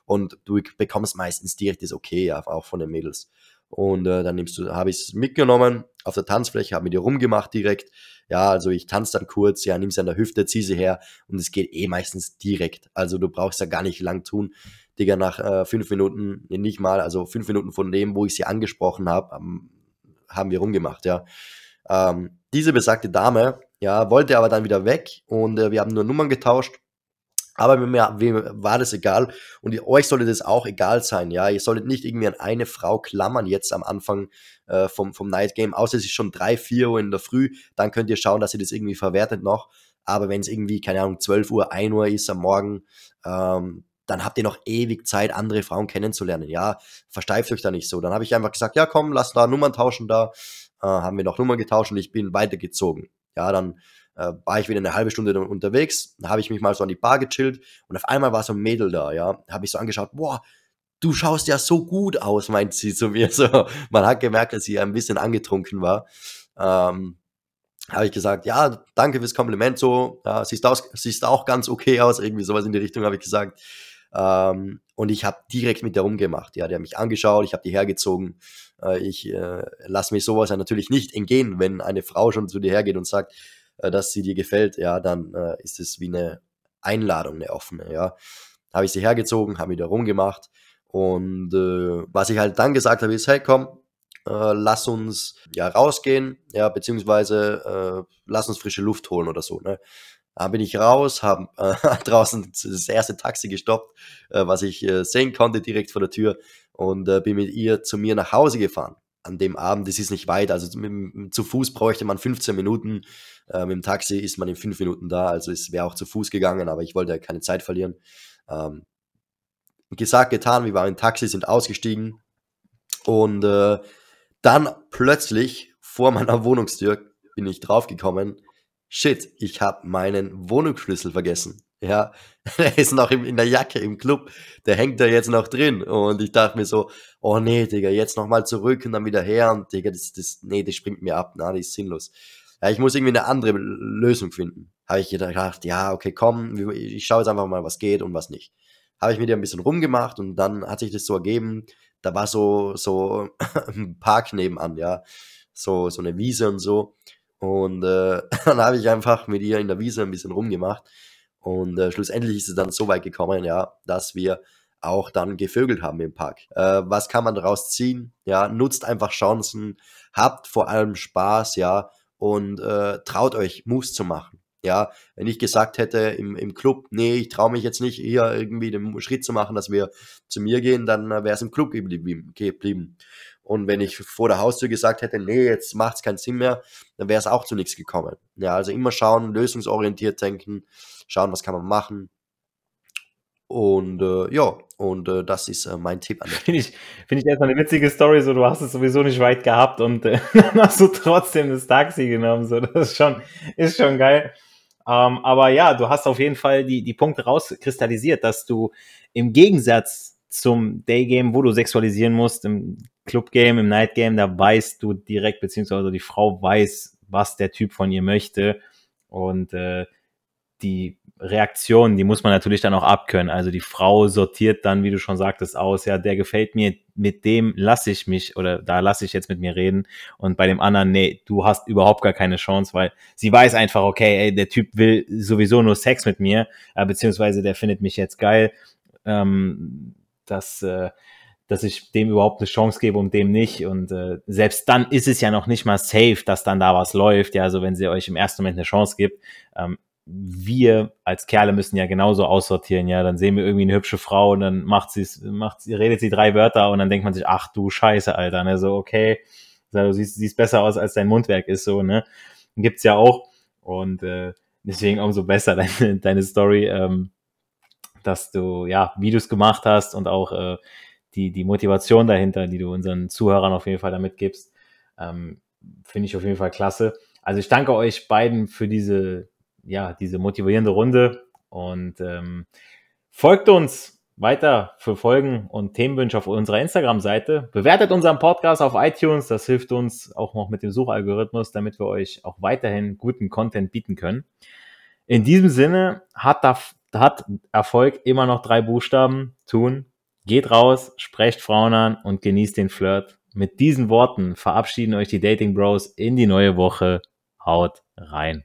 Und 0.04 0.38
du 0.44 0.60
bekommst 0.76 1.16
meistens 1.16 1.54
direkt 1.54 1.82
das 1.82 1.92
Okay, 1.92 2.26
ja, 2.26 2.44
auch 2.46 2.64
von 2.64 2.80
den 2.80 2.90
Mädels. 2.90 3.30
Und 3.68 4.06
äh, 4.06 4.22
dann 4.22 4.34
nimmst 4.34 4.58
du, 4.58 4.72
habe 4.72 4.90
ich 4.90 5.00
es 5.00 5.14
mitgenommen 5.14 5.84
auf 6.04 6.14
der 6.14 6.24
Tanzfläche, 6.24 6.74
habe 6.74 6.84
mit 6.84 6.94
ihr 6.94 7.00
rumgemacht 7.00 7.52
direkt. 7.52 7.90
Ja, 8.28 8.50
also 8.50 8.70
ich 8.70 8.86
tanze 8.86 9.18
dann 9.18 9.26
kurz, 9.26 9.64
ja, 9.64 9.78
nimm 9.78 9.90
sie 9.90 10.00
an 10.00 10.06
der 10.06 10.16
Hüfte, 10.16 10.46
zieh 10.46 10.62
sie 10.62 10.74
her 10.74 11.00
und 11.28 11.38
es 11.38 11.50
geht 11.52 11.72
eh 11.72 11.86
meistens 11.86 12.38
direkt. 12.38 12.90
Also 12.94 13.18
du 13.18 13.28
brauchst 13.28 13.60
ja 13.60 13.66
gar 13.66 13.82
nicht 13.82 14.00
lang 14.00 14.24
tun. 14.24 14.54
Digga, 14.98 15.16
nach 15.16 15.38
äh, 15.38 15.64
fünf 15.64 15.90
Minuten, 15.90 16.46
nee, 16.48 16.58
nicht 16.58 16.80
mal, 16.80 17.00
also 17.00 17.26
fünf 17.26 17.46
Minuten 17.48 17.72
von 17.72 17.92
dem, 17.92 18.14
wo 18.16 18.26
ich 18.26 18.34
sie 18.34 18.44
angesprochen 18.44 19.08
habe, 19.08 19.38
haben, 20.28 20.50
wir 20.50 20.58
rumgemacht, 20.58 21.04
ja. 21.04 21.24
Ähm, 21.88 22.38
diese 22.52 22.72
besagte 22.72 23.10
Dame, 23.10 23.60
ja, 23.80 24.10
wollte 24.10 24.38
aber 24.38 24.48
dann 24.48 24.64
wieder 24.64 24.84
weg 24.84 25.22
und 25.26 25.58
äh, 25.58 25.70
wir 25.70 25.80
haben 25.80 25.92
nur 25.92 26.04
Nummern 26.04 26.28
getauscht. 26.28 26.80
Aber 27.56 27.76
mir, 27.76 28.52
war 28.54 28.78
das 28.78 28.92
egal 28.92 29.32
und 29.62 29.78
euch 29.86 30.08
sollte 30.08 30.26
das 30.26 30.42
auch 30.42 30.66
egal 30.66 31.02
sein, 31.02 31.30
ja. 31.30 31.48
Ihr 31.48 31.60
solltet 31.60 31.86
nicht 31.86 32.04
irgendwie 32.04 32.26
an 32.26 32.34
eine 32.34 32.66
Frau 32.66 32.98
klammern 32.98 33.46
jetzt 33.46 33.72
am 33.72 33.82
Anfang 33.82 34.28
äh, 34.66 34.88
vom, 34.88 35.14
vom 35.14 35.28
Night 35.28 35.54
Game, 35.54 35.74
außer 35.74 35.96
es 35.96 36.04
ist 36.04 36.12
schon 36.12 36.30
drei, 36.32 36.56
vier 36.56 36.90
Uhr 36.90 37.00
in 37.00 37.10
der 37.10 37.20
Früh, 37.20 37.50
dann 37.74 37.90
könnt 37.90 38.10
ihr 38.10 38.16
schauen, 38.16 38.40
dass 38.40 38.54
ihr 38.54 38.60
das 38.60 38.72
irgendwie 38.72 38.94
verwertet 38.94 39.42
noch. 39.42 39.70
Aber 40.04 40.28
wenn 40.28 40.40
es 40.40 40.48
irgendwie, 40.48 40.80
keine 40.80 41.02
Ahnung, 41.02 41.18
12 41.18 41.50
Uhr, 41.50 41.72
1 41.72 41.92
Uhr 41.92 42.06
ist 42.06 42.30
am 42.30 42.38
Morgen, 42.38 42.84
ähm, 43.24 43.84
dann 44.06 44.24
habt 44.24 44.38
ihr 44.38 44.44
noch 44.44 44.58
ewig 44.64 45.06
Zeit, 45.06 45.34
andere 45.34 45.62
Frauen 45.62 45.88
kennenzulernen. 45.88 46.48
Ja, 46.48 46.78
versteift 47.08 47.50
euch 47.50 47.62
da 47.62 47.72
nicht 47.72 47.88
so. 47.88 48.00
Dann 48.00 48.12
habe 48.12 48.22
ich 48.22 48.34
einfach 48.34 48.52
gesagt, 48.52 48.76
ja 48.76 48.86
komm, 48.86 49.12
lass 49.12 49.32
da 49.32 49.46
Nummern 49.46 49.72
tauschen 49.72 50.06
da. 50.06 50.30
Äh, 50.80 50.86
haben 50.86 51.16
wir 51.16 51.24
noch 51.24 51.38
Nummern 51.38 51.58
getauscht 51.58 51.90
und 51.90 51.98
ich 51.98 52.12
bin 52.12 52.32
weitergezogen. 52.32 53.08
Ja, 53.36 53.50
dann 53.50 53.80
äh, 54.16 54.32
war 54.44 54.60
ich 54.60 54.68
wieder 54.68 54.78
eine 54.78 54.94
halbe 54.94 55.10
Stunde 55.10 55.38
unterwegs, 55.40 56.16
dann 56.18 56.30
habe 56.30 56.40
ich 56.40 56.50
mich 56.50 56.60
mal 56.60 56.74
so 56.74 56.82
an 56.82 56.88
die 56.88 56.96
Bar 56.96 57.18
gechillt 57.18 57.60
und 57.88 57.96
auf 57.96 58.04
einmal 58.06 58.32
war 58.32 58.42
so 58.42 58.52
ein 58.52 58.58
Mädel 58.58 58.90
da, 58.90 59.12
ja, 59.12 59.42
habe 59.48 59.64
ich 59.64 59.70
so 59.70 59.78
angeschaut, 59.78 60.10
boah, 60.12 60.42
du 61.00 61.12
schaust 61.12 61.46
ja 61.48 61.58
so 61.58 61.84
gut 61.84 62.20
aus, 62.20 62.48
meint 62.48 62.74
sie 62.74 62.94
zu 62.94 63.08
mir. 63.08 63.30
So, 63.36 63.66
man 63.90 64.06
hat 64.06 64.20
gemerkt, 64.20 64.52
dass 64.52 64.64
sie 64.64 64.78
ein 64.78 64.92
bisschen 64.92 65.18
angetrunken 65.18 65.80
war. 65.82 66.06
Ähm, 66.58 67.18
habe 67.90 68.06
ich 68.06 68.12
gesagt, 68.12 68.46
ja, 68.46 68.84
danke 68.94 69.20
fürs 69.20 69.34
Kompliment, 69.34 69.78
so, 69.78 70.20
ja, 70.24 70.44
siehst, 70.44 70.66
aus, 70.66 70.90
siehst 70.94 71.24
auch 71.24 71.44
ganz 71.44 71.68
okay 71.68 72.00
aus, 72.00 72.18
irgendwie 72.18 72.44
sowas 72.44 72.64
in 72.64 72.72
die 72.72 72.78
Richtung 72.78 73.04
habe 73.04 73.16
ich 73.16 73.20
gesagt. 73.20 73.60
Ähm, 74.14 74.80
und 74.94 75.10
ich 75.10 75.24
habe 75.24 75.36
direkt 75.52 75.82
mit 75.82 75.94
der 75.94 76.02
rumgemacht. 76.02 76.56
Ja, 76.56 76.66
die 76.66 76.74
haben 76.74 76.82
mich 76.82 76.96
angeschaut, 76.96 77.44
ich 77.44 77.52
habe 77.52 77.62
die 77.62 77.70
hergezogen. 77.70 78.40
Äh, 78.82 78.98
ich 79.00 79.28
äh, 79.32 79.62
lasse 79.86 80.14
mich 80.14 80.24
sowas 80.24 80.50
ja 80.50 80.56
natürlich 80.56 80.90
nicht 80.90 81.14
entgehen, 81.14 81.58
wenn 81.58 81.80
eine 81.80 82.02
Frau 82.02 82.32
schon 82.32 82.48
zu 82.48 82.58
dir 82.58 82.72
hergeht 82.72 82.96
und 82.96 83.06
sagt, 83.06 83.34
äh, 83.78 83.90
dass 83.90 84.12
sie 84.12 84.22
dir 84.22 84.34
gefällt. 84.34 84.76
Ja, 84.76 85.00
dann 85.00 85.34
äh, 85.34 85.56
ist 85.62 85.80
es 85.80 86.00
wie 86.00 86.08
eine 86.08 86.40
Einladung, 86.80 87.36
eine 87.36 87.50
offene. 87.50 87.92
Ja, 87.92 88.16
habe 88.72 88.84
ich 88.84 88.92
sie 88.92 89.00
hergezogen, 89.00 89.58
habe 89.58 89.72
wieder 89.72 89.86
rumgemacht. 89.86 90.50
Und 90.88 91.52
äh, 91.52 92.06
was 92.12 92.30
ich 92.30 92.38
halt 92.38 92.58
dann 92.58 92.74
gesagt 92.74 93.02
habe, 93.02 93.12
ist, 93.12 93.26
hey, 93.26 93.40
komm, 93.40 93.68
äh, 94.26 94.52
lass 94.52 94.88
uns 94.88 95.36
ja 95.54 95.68
rausgehen, 95.68 96.38
ja, 96.52 96.68
beziehungsweise 96.68 98.06
äh, 98.08 98.14
lass 98.26 98.48
uns 98.48 98.58
frische 98.58 98.82
Luft 98.82 99.10
holen 99.10 99.28
oder 99.28 99.42
so. 99.42 99.60
Ne? 99.60 99.78
Da 100.34 100.48
bin 100.48 100.60
ich 100.60 100.76
raus, 100.76 101.22
habe 101.22 101.48
äh, 101.58 101.96
draußen 102.04 102.52
das 102.52 102.88
erste 102.88 103.16
Taxi 103.16 103.48
gestoppt, 103.48 103.98
äh, 104.30 104.46
was 104.46 104.62
ich 104.62 104.82
äh, 104.84 105.04
sehen 105.04 105.32
konnte 105.32 105.60
direkt 105.60 105.90
vor 105.90 106.00
der 106.00 106.10
Tür 106.10 106.38
und 106.72 107.08
äh, 107.08 107.20
bin 107.20 107.36
mit 107.36 107.50
ihr 107.52 107.82
zu 107.82 107.98
mir 107.98 108.14
nach 108.14 108.32
Hause 108.32 108.58
gefahren. 108.58 108.96
An 109.26 109.38
dem 109.38 109.56
Abend, 109.56 109.88
das 109.88 109.98
ist 109.98 110.10
nicht 110.10 110.28
weit, 110.28 110.50
also 110.50 110.78
mit, 110.78 111.34
zu 111.34 111.44
Fuß 111.44 111.74
bräuchte 111.74 112.04
man 112.04 112.18
15 112.18 112.54
Minuten, 112.54 113.02
äh, 113.48 113.66
mit 113.66 113.74
dem 113.74 113.82
Taxi 113.82 114.18
ist 114.18 114.38
man 114.38 114.48
in 114.48 114.56
5 114.56 114.78
Minuten 114.78 115.08
da, 115.08 115.26
also 115.26 115.50
es 115.52 115.72
wäre 115.72 115.84
auch 115.84 115.94
zu 115.94 116.06
Fuß 116.06 116.30
gegangen, 116.30 116.68
aber 116.68 116.82
ich 116.82 116.94
wollte 116.94 117.18
keine 117.18 117.40
Zeit 117.40 117.62
verlieren. 117.62 117.94
Ähm, 118.48 118.84
gesagt, 119.90 120.30
getan, 120.30 120.64
wir 120.64 120.74
waren 120.74 120.88
im 120.88 120.96
Taxi, 120.96 121.28
sind 121.28 121.48
ausgestiegen 121.48 122.20
und 123.04 123.44
äh, 123.44 123.78
dann 124.42 124.68
plötzlich 124.90 125.72
vor 125.80 126.10
meiner 126.10 126.44
Wohnungstür 126.44 127.00
bin 127.34 127.46
ich 127.46 127.60
draufgekommen, 127.60 128.36
shit, 128.88 129.32
ich 129.38 129.60
habe 129.60 129.86
meinen 129.86 130.48
Wohnungsschlüssel 130.50 131.12
vergessen. 131.12 131.65
Ja, 131.80 132.12
der 132.58 132.78
ist 132.78 132.92
noch 132.92 133.10
in 133.10 133.36
der 133.36 133.46
Jacke 133.46 133.78
im 133.78 133.98
Club, 133.98 134.30
der 134.64 134.76
hängt 134.76 134.98
da 135.00 135.06
jetzt 135.06 135.28
noch 135.28 135.48
drin. 135.48 135.82
Und 135.82 136.22
ich 136.22 136.32
dachte 136.32 136.56
mir 136.56 136.64
so, 136.64 136.90
oh 137.20 137.38
nee, 137.38 137.66
Digga, 137.66 137.90
jetzt 137.90 138.16
nochmal 138.16 138.46
zurück 138.46 138.84
und 138.86 138.92
dann 138.92 139.04
wieder 139.04 139.22
her. 139.22 139.52
Und 139.52 139.72
Digga, 139.72 139.90
das, 139.90 140.12
das, 140.12 140.38
nee, 140.42 140.62
das 140.62 140.74
springt 140.74 141.02
mir 141.02 141.16
ab, 141.16 141.34
na, 141.36 141.52
das 141.52 141.60
ist 141.60 141.74
sinnlos. 141.74 142.12
Ja, 142.62 142.70
ich 142.70 142.78
muss 142.78 142.94
irgendwie 142.94 143.18
eine 143.18 143.26
andere 143.26 143.52
Lösung 143.52 144.32
finden. 144.32 144.72
Habe 144.88 145.00
ich 145.00 145.10
gedacht, 145.10 145.64
ja, 145.64 145.92
okay, 145.92 146.12
komm, 146.12 146.70
ich 146.70 147.06
schaue 147.06 147.18
jetzt 147.20 147.28
einfach 147.28 147.46
mal, 147.46 147.64
was 147.64 147.78
geht 147.78 148.02
und 148.02 148.14
was 148.14 148.30
nicht. 148.30 148.52
Habe 149.00 149.12
ich 149.12 149.18
mit 149.18 149.28
ihr 149.28 149.36
ein 149.36 149.40
bisschen 149.40 149.60
rumgemacht 149.60 150.18
und 150.18 150.36
dann 150.36 150.64
hat 150.66 150.78
sich 150.80 150.90
das 150.90 151.04
so 151.04 151.14
ergeben, 151.14 151.66
da 152.00 152.14
war 152.14 152.26
so, 152.26 152.76
so 152.76 153.28
ein 153.68 153.98
Park 153.98 154.32
nebenan, 154.32 154.76
ja 154.76 155.02
so, 155.56 155.90
so 155.90 156.02
eine 156.02 156.16
Wiese 156.16 156.48
und 156.48 156.58
so. 156.58 156.96
Und 157.38 157.82
äh, 157.82 158.22
dann 158.44 158.58
habe 158.58 158.76
ich 158.76 158.88
einfach 158.88 159.26
mit 159.26 159.42
ihr 159.42 159.58
in 159.58 159.68
der 159.68 159.78
Wiese 159.78 160.02
ein 160.02 160.10
bisschen 160.10 160.32
rumgemacht. 160.32 160.84
Und 161.46 161.78
äh, 161.78 161.92
schlussendlich 161.92 162.38
ist 162.38 162.48
es 162.48 162.56
dann 162.56 162.72
so 162.72 162.88
weit 162.88 163.04
gekommen, 163.04 163.44
ja, 163.44 163.72
dass 163.86 164.16
wir 164.16 164.42
auch 164.80 165.12
dann 165.12 165.36
gevögelt 165.36 165.80
haben 165.80 166.00
im 166.00 166.12
Park. 166.12 166.40
Äh, 166.50 166.82
was 166.86 167.08
kann 167.08 167.22
man 167.22 167.36
daraus 167.36 167.70
ziehen? 167.70 168.12
Ja, 168.24 168.48
nutzt 168.48 168.84
einfach 168.84 169.12
Chancen, 169.12 169.76
habt 170.12 170.48
vor 170.48 170.68
allem 170.68 170.96
Spaß, 170.96 171.54
ja, 171.54 171.90
und 172.16 172.58
äh, 172.58 172.98
traut 173.04 173.36
euch, 173.36 173.62
Moves 173.64 173.92
zu 173.92 174.02
machen. 174.02 174.40
Ja, 174.64 174.90
wenn 175.14 175.28
ich 175.28 175.38
gesagt 175.38 175.78
hätte 175.78 175.98
im, 176.00 176.34
im 176.34 176.52
Club, 176.52 176.88
nee, 176.90 177.14
ich 177.14 177.28
traue 177.28 177.52
mich 177.52 177.62
jetzt 177.62 177.80
nicht, 177.80 177.94
hier 177.94 178.32
irgendwie 178.34 178.72
den 178.72 179.00
Schritt 179.00 179.24
zu 179.24 179.32
machen, 179.32 179.54
dass 179.54 179.70
wir 179.70 179.92
zu 180.26 180.40
mir 180.40 180.60
gehen, 180.60 180.84
dann 180.84 181.08
wäre 181.08 181.30
es 181.30 181.42
im 181.42 181.52
Club 181.52 181.70
geblieben. 181.70 182.96
Und 183.46 183.68
wenn 183.68 183.80
ich 183.80 183.96
vor 183.98 184.28
der 184.28 184.38
Haustür 184.38 184.68
gesagt 184.68 185.02
hätte, 185.02 185.20
nee, 185.20 185.44
jetzt 185.44 185.74
macht 185.76 185.96
es 185.96 186.02
keinen 186.02 186.18
Sinn 186.18 186.36
mehr, 186.36 186.62
dann 186.96 187.08
wäre 187.08 187.20
es 187.20 187.28
auch 187.28 187.44
zu 187.44 187.54
nichts 187.54 187.76
gekommen. 187.76 188.16
Ja, 188.34 188.56
also 188.56 188.72
immer 188.72 188.90
schauen, 188.90 189.32
lösungsorientiert 189.32 190.20
denken, 190.20 190.64
schauen, 191.06 191.30
was 191.30 191.44
kann 191.44 191.54
man 191.54 191.64
machen. 191.64 192.10
Und 193.46 194.02
äh, 194.02 194.34
ja, 194.34 194.58
und 194.76 195.08
äh, 195.08 195.22
das 195.22 195.46
ist 195.46 195.66
äh, 195.66 195.76
mein 195.76 196.00
Tipp 196.00 196.22
an. 196.22 196.28
Finde 196.28 196.58
ich, 196.58 196.72
find 197.06 197.20
ich 197.20 197.26
erstmal 197.26 197.50
eine 197.50 197.60
witzige 197.60 197.88
Story, 197.88 198.20
so 198.20 198.34
du 198.34 198.44
hast 198.44 198.62
es 198.62 198.72
sowieso 198.72 199.04
nicht 199.04 199.20
weit 199.20 199.44
gehabt 199.44 199.80
und 199.80 200.04
äh, 200.04 200.18
dann 200.34 200.60
hast 200.62 200.80
du 200.80 200.88
trotzdem 200.88 201.50
das 201.50 201.68
Taxi 201.68 202.08
genommen. 202.08 202.46
So, 202.46 202.58
das 202.58 202.90
ist 202.90 202.96
schon, 202.96 203.22
ist 203.56 203.76
schon 203.76 203.96
geil. 203.96 204.34
Ähm, 204.88 205.24
aber 205.24 205.50
ja, 205.50 205.74
du 205.74 205.88
hast 205.88 206.08
auf 206.08 206.18
jeden 206.18 206.34
Fall 206.34 206.64
die, 206.64 206.82
die 206.82 206.94
Punkte 206.94 207.22
rauskristallisiert, 207.24 208.24
dass 208.24 208.44
du 208.44 208.72
im 209.12 209.32
Gegensatz 209.32 210.18
zum 210.28 210.84
Daygame, 210.84 211.32
wo 211.32 211.42
du 211.42 211.52
sexualisieren 211.52 212.12
musst, 212.12 212.44
im 212.44 212.78
Clubgame, 213.06 213.60
im 213.60 213.68
Nightgame, 213.68 214.16
da 214.16 214.38
weißt 214.38 214.82
du 214.82 214.92
direkt, 214.92 215.40
beziehungsweise 215.40 215.90
die 215.90 216.00
Frau 216.00 216.40
weiß, 216.42 216.98
was 217.08 217.36
der 217.36 217.52
Typ 217.52 217.72
von 217.72 217.90
ihr 217.90 218.02
möchte. 218.02 218.60
Und 219.08 219.52
äh, 219.54 219.86
die 220.62 220.98
Reaktion, 221.18 221.96
die 221.96 222.04
muss 222.04 222.22
man 222.22 222.32
natürlich 222.32 222.60
dann 222.60 222.74
auch 222.74 222.82
abkönnen. 222.82 223.30
Also 223.30 223.50
die 223.50 223.60
Frau 223.60 224.06
sortiert 224.06 224.66
dann, 224.66 224.82
wie 224.82 224.90
du 224.90 224.98
schon 224.98 225.16
sagtest, 225.16 225.56
aus, 225.56 225.86
ja, 225.86 225.96
der 225.96 226.14
gefällt 226.14 226.54
mir, 226.54 226.74
mit 226.94 227.24
dem 227.24 227.54
lasse 227.56 227.90
ich 227.90 228.06
mich 228.06 228.36
oder 228.36 228.60
da 228.60 228.80
lasse 228.80 229.06
ich 229.06 229.14
jetzt 229.14 229.30
mit 229.30 229.40
mir 229.40 229.56
reden. 229.56 229.86
Und 230.18 230.36
bei 230.36 230.46
dem 230.46 230.60
anderen, 230.60 230.90
nee, 230.90 231.22
du 231.24 231.46
hast 231.46 231.68
überhaupt 231.68 232.02
gar 232.02 232.12
keine 232.12 232.36
Chance, 232.36 232.74
weil 232.74 232.92
sie 233.14 233.32
weiß 233.32 233.54
einfach, 233.54 233.82
okay, 233.82 234.24
ey, 234.24 234.34
der 234.34 234.50
Typ 234.50 234.68
will 234.74 235.06
sowieso 235.08 235.62
nur 235.62 235.74
Sex 235.74 236.04
mit 236.04 236.20
mir, 236.20 236.48
äh, 236.74 236.84
beziehungsweise 236.84 237.42
der 237.42 237.54
findet 237.54 237.80
mich 237.80 237.96
jetzt 237.96 238.18
geil. 238.18 238.52
Ähm, 239.06 239.94
dass, 240.26 240.62
äh, 240.62 240.90
dass 241.48 241.62
ich 241.62 241.92
dem 241.92 242.10
überhaupt 242.10 242.40
eine 242.40 242.46
Chance 242.46 242.78
gebe 242.80 242.98
und 242.98 243.14
dem 243.14 243.30
nicht. 243.30 243.66
Und 243.66 243.92
äh, 243.92 244.18
selbst 244.26 244.68
dann 244.68 244.86
ist 244.90 245.08
es 245.08 245.20
ja 245.20 245.30
noch 245.30 245.46
nicht 245.46 245.64
mal 245.64 245.78
safe, 245.78 246.18
dass 246.24 246.44
dann 246.44 246.60
da 246.60 246.74
was 246.74 246.92
läuft. 246.92 247.34
Ja, 247.34 247.44
also 247.44 247.62
wenn 247.62 247.76
sie 247.76 247.88
euch 247.88 248.08
im 248.08 248.16
ersten 248.16 248.42
Moment 248.42 248.58
eine 248.58 248.64
Chance 248.64 248.96
gibt, 248.96 249.22
ähm, 249.56 249.78
wir 250.06 250.92
als 251.04 251.26
Kerle 251.26 251.52
müssen 251.52 251.76
ja 251.76 251.86
genauso 251.86 252.26
aussortieren, 252.26 252.86
ja, 252.86 253.02
dann 253.02 253.18
sehen 253.18 253.36
wir 253.36 253.44
irgendwie 253.44 253.64
eine 253.64 253.74
hübsche 253.74 253.98
Frau 253.98 254.30
und 254.32 254.40
dann 254.40 254.62
macht 254.62 254.92
sie 254.92 255.04
macht 255.24 255.60
sie, 255.60 255.74
redet 255.74 255.98
sie 255.98 256.10
drei 256.10 256.34
Wörter 256.34 256.70
und 256.70 256.78
dann 256.78 256.88
denkt 256.88 257.04
man 257.04 257.12
sich, 257.12 257.26
ach 257.26 257.52
du 257.52 257.70
Scheiße, 257.70 258.14
Alter, 258.16 258.44
ne, 258.44 258.56
so, 258.56 258.74
okay, 258.76 259.18
du 259.72 259.92
siehst, 259.92 260.14
siehst 260.14 260.36
besser 260.36 260.62
aus, 260.62 260.76
als 260.78 260.94
dein 260.94 261.08
Mundwerk 261.08 261.48
ist, 261.48 261.64
so, 261.64 261.82
ne, 261.82 262.04
gibt's 262.56 262.84
ja 262.84 262.94
auch. 262.94 263.28
Und 263.60 264.02
äh, 264.04 264.32
deswegen 264.62 265.00
umso 265.00 265.24
besser 265.24 265.56
deine, 265.80 265.96
deine 265.98 266.22
Story, 266.22 266.66
ähm, 266.66 267.10
dass 268.04 268.30
du, 268.30 268.66
ja, 268.66 268.92
Videos 268.98 269.28
gemacht 269.28 269.64
hast 269.64 269.94
und 269.94 270.06
auch 270.06 270.30
äh, 270.32 270.56
die, 271.16 271.32
die 271.32 271.44
Motivation 271.44 272.06
dahinter, 272.06 272.46
die 272.46 272.58
du 272.58 272.72
unseren 272.72 273.08
Zuhörern 273.08 273.52
auf 273.52 273.66
jeden 273.66 273.78
Fall 273.80 273.90
damit 273.90 274.18
gibst, 274.18 274.52
ähm, 274.98 275.40
finde 275.84 276.06
ich 276.06 276.16
auf 276.16 276.22
jeden 276.22 276.36
Fall 276.36 276.50
klasse. 276.50 276.92
Also 277.22 277.40
ich 277.40 277.48
danke 277.48 277.72
euch 277.72 278.06
beiden 278.06 278.46
für 278.46 278.68
diese 278.68 279.28
ja, 279.66 279.92
diese 279.92 280.18
motivierende 280.18 280.70
Runde 280.70 281.24
und 281.48 282.00
ähm, 282.00 282.46
folgt 283.10 283.48
uns 283.48 284.00
weiter 284.16 284.74
für 284.78 284.96
Folgen 284.96 285.46
und 285.48 285.74
Themenwünsche 285.74 286.16
auf 286.16 286.26
unserer 286.26 286.60
Instagram-Seite. 286.60 287.50
Bewertet 287.52 287.90
unseren 287.90 288.18
Podcast 288.18 288.62
auf 288.62 288.72
iTunes, 288.74 289.26
das 289.26 289.44
hilft 289.44 289.72
uns 289.72 290.14
auch 290.16 290.34
noch 290.34 290.48
mit 290.48 290.62
dem 290.62 290.70
Suchalgorithmus, 290.70 291.52
damit 291.52 291.78
wir 291.78 291.86
euch 291.86 292.24
auch 292.24 292.36
weiterhin 292.40 292.96
guten 292.96 293.28
Content 293.28 293.72
bieten 293.72 293.96
können. 293.96 294.24
In 295.06 295.22
diesem 295.22 295.50
Sinne 295.50 296.02
hat, 296.14 296.42
da, 296.42 296.58
hat 296.94 297.24
Erfolg 297.52 298.00
immer 298.04 298.26
noch 298.26 298.40
drei 298.40 298.62
Buchstaben. 298.62 299.36
Tun, 299.46 299.86
geht 300.26 300.50
raus, 300.50 300.92
sprecht 300.96 301.40
Frauen 301.40 301.72
an 301.72 301.98
und 302.02 302.20
genießt 302.20 302.56
den 302.56 302.68
Flirt. 302.68 303.18
Mit 303.32 303.60
diesen 303.60 303.88
Worten 303.88 304.34
verabschieden 304.36 304.94
euch 304.94 305.08
die 305.08 305.20
Dating 305.20 305.54
Bros 305.54 305.86
in 305.86 306.16
die 306.16 306.26
neue 306.26 306.56
Woche. 306.56 307.00
Haut 307.44 307.82
rein. 307.96 308.44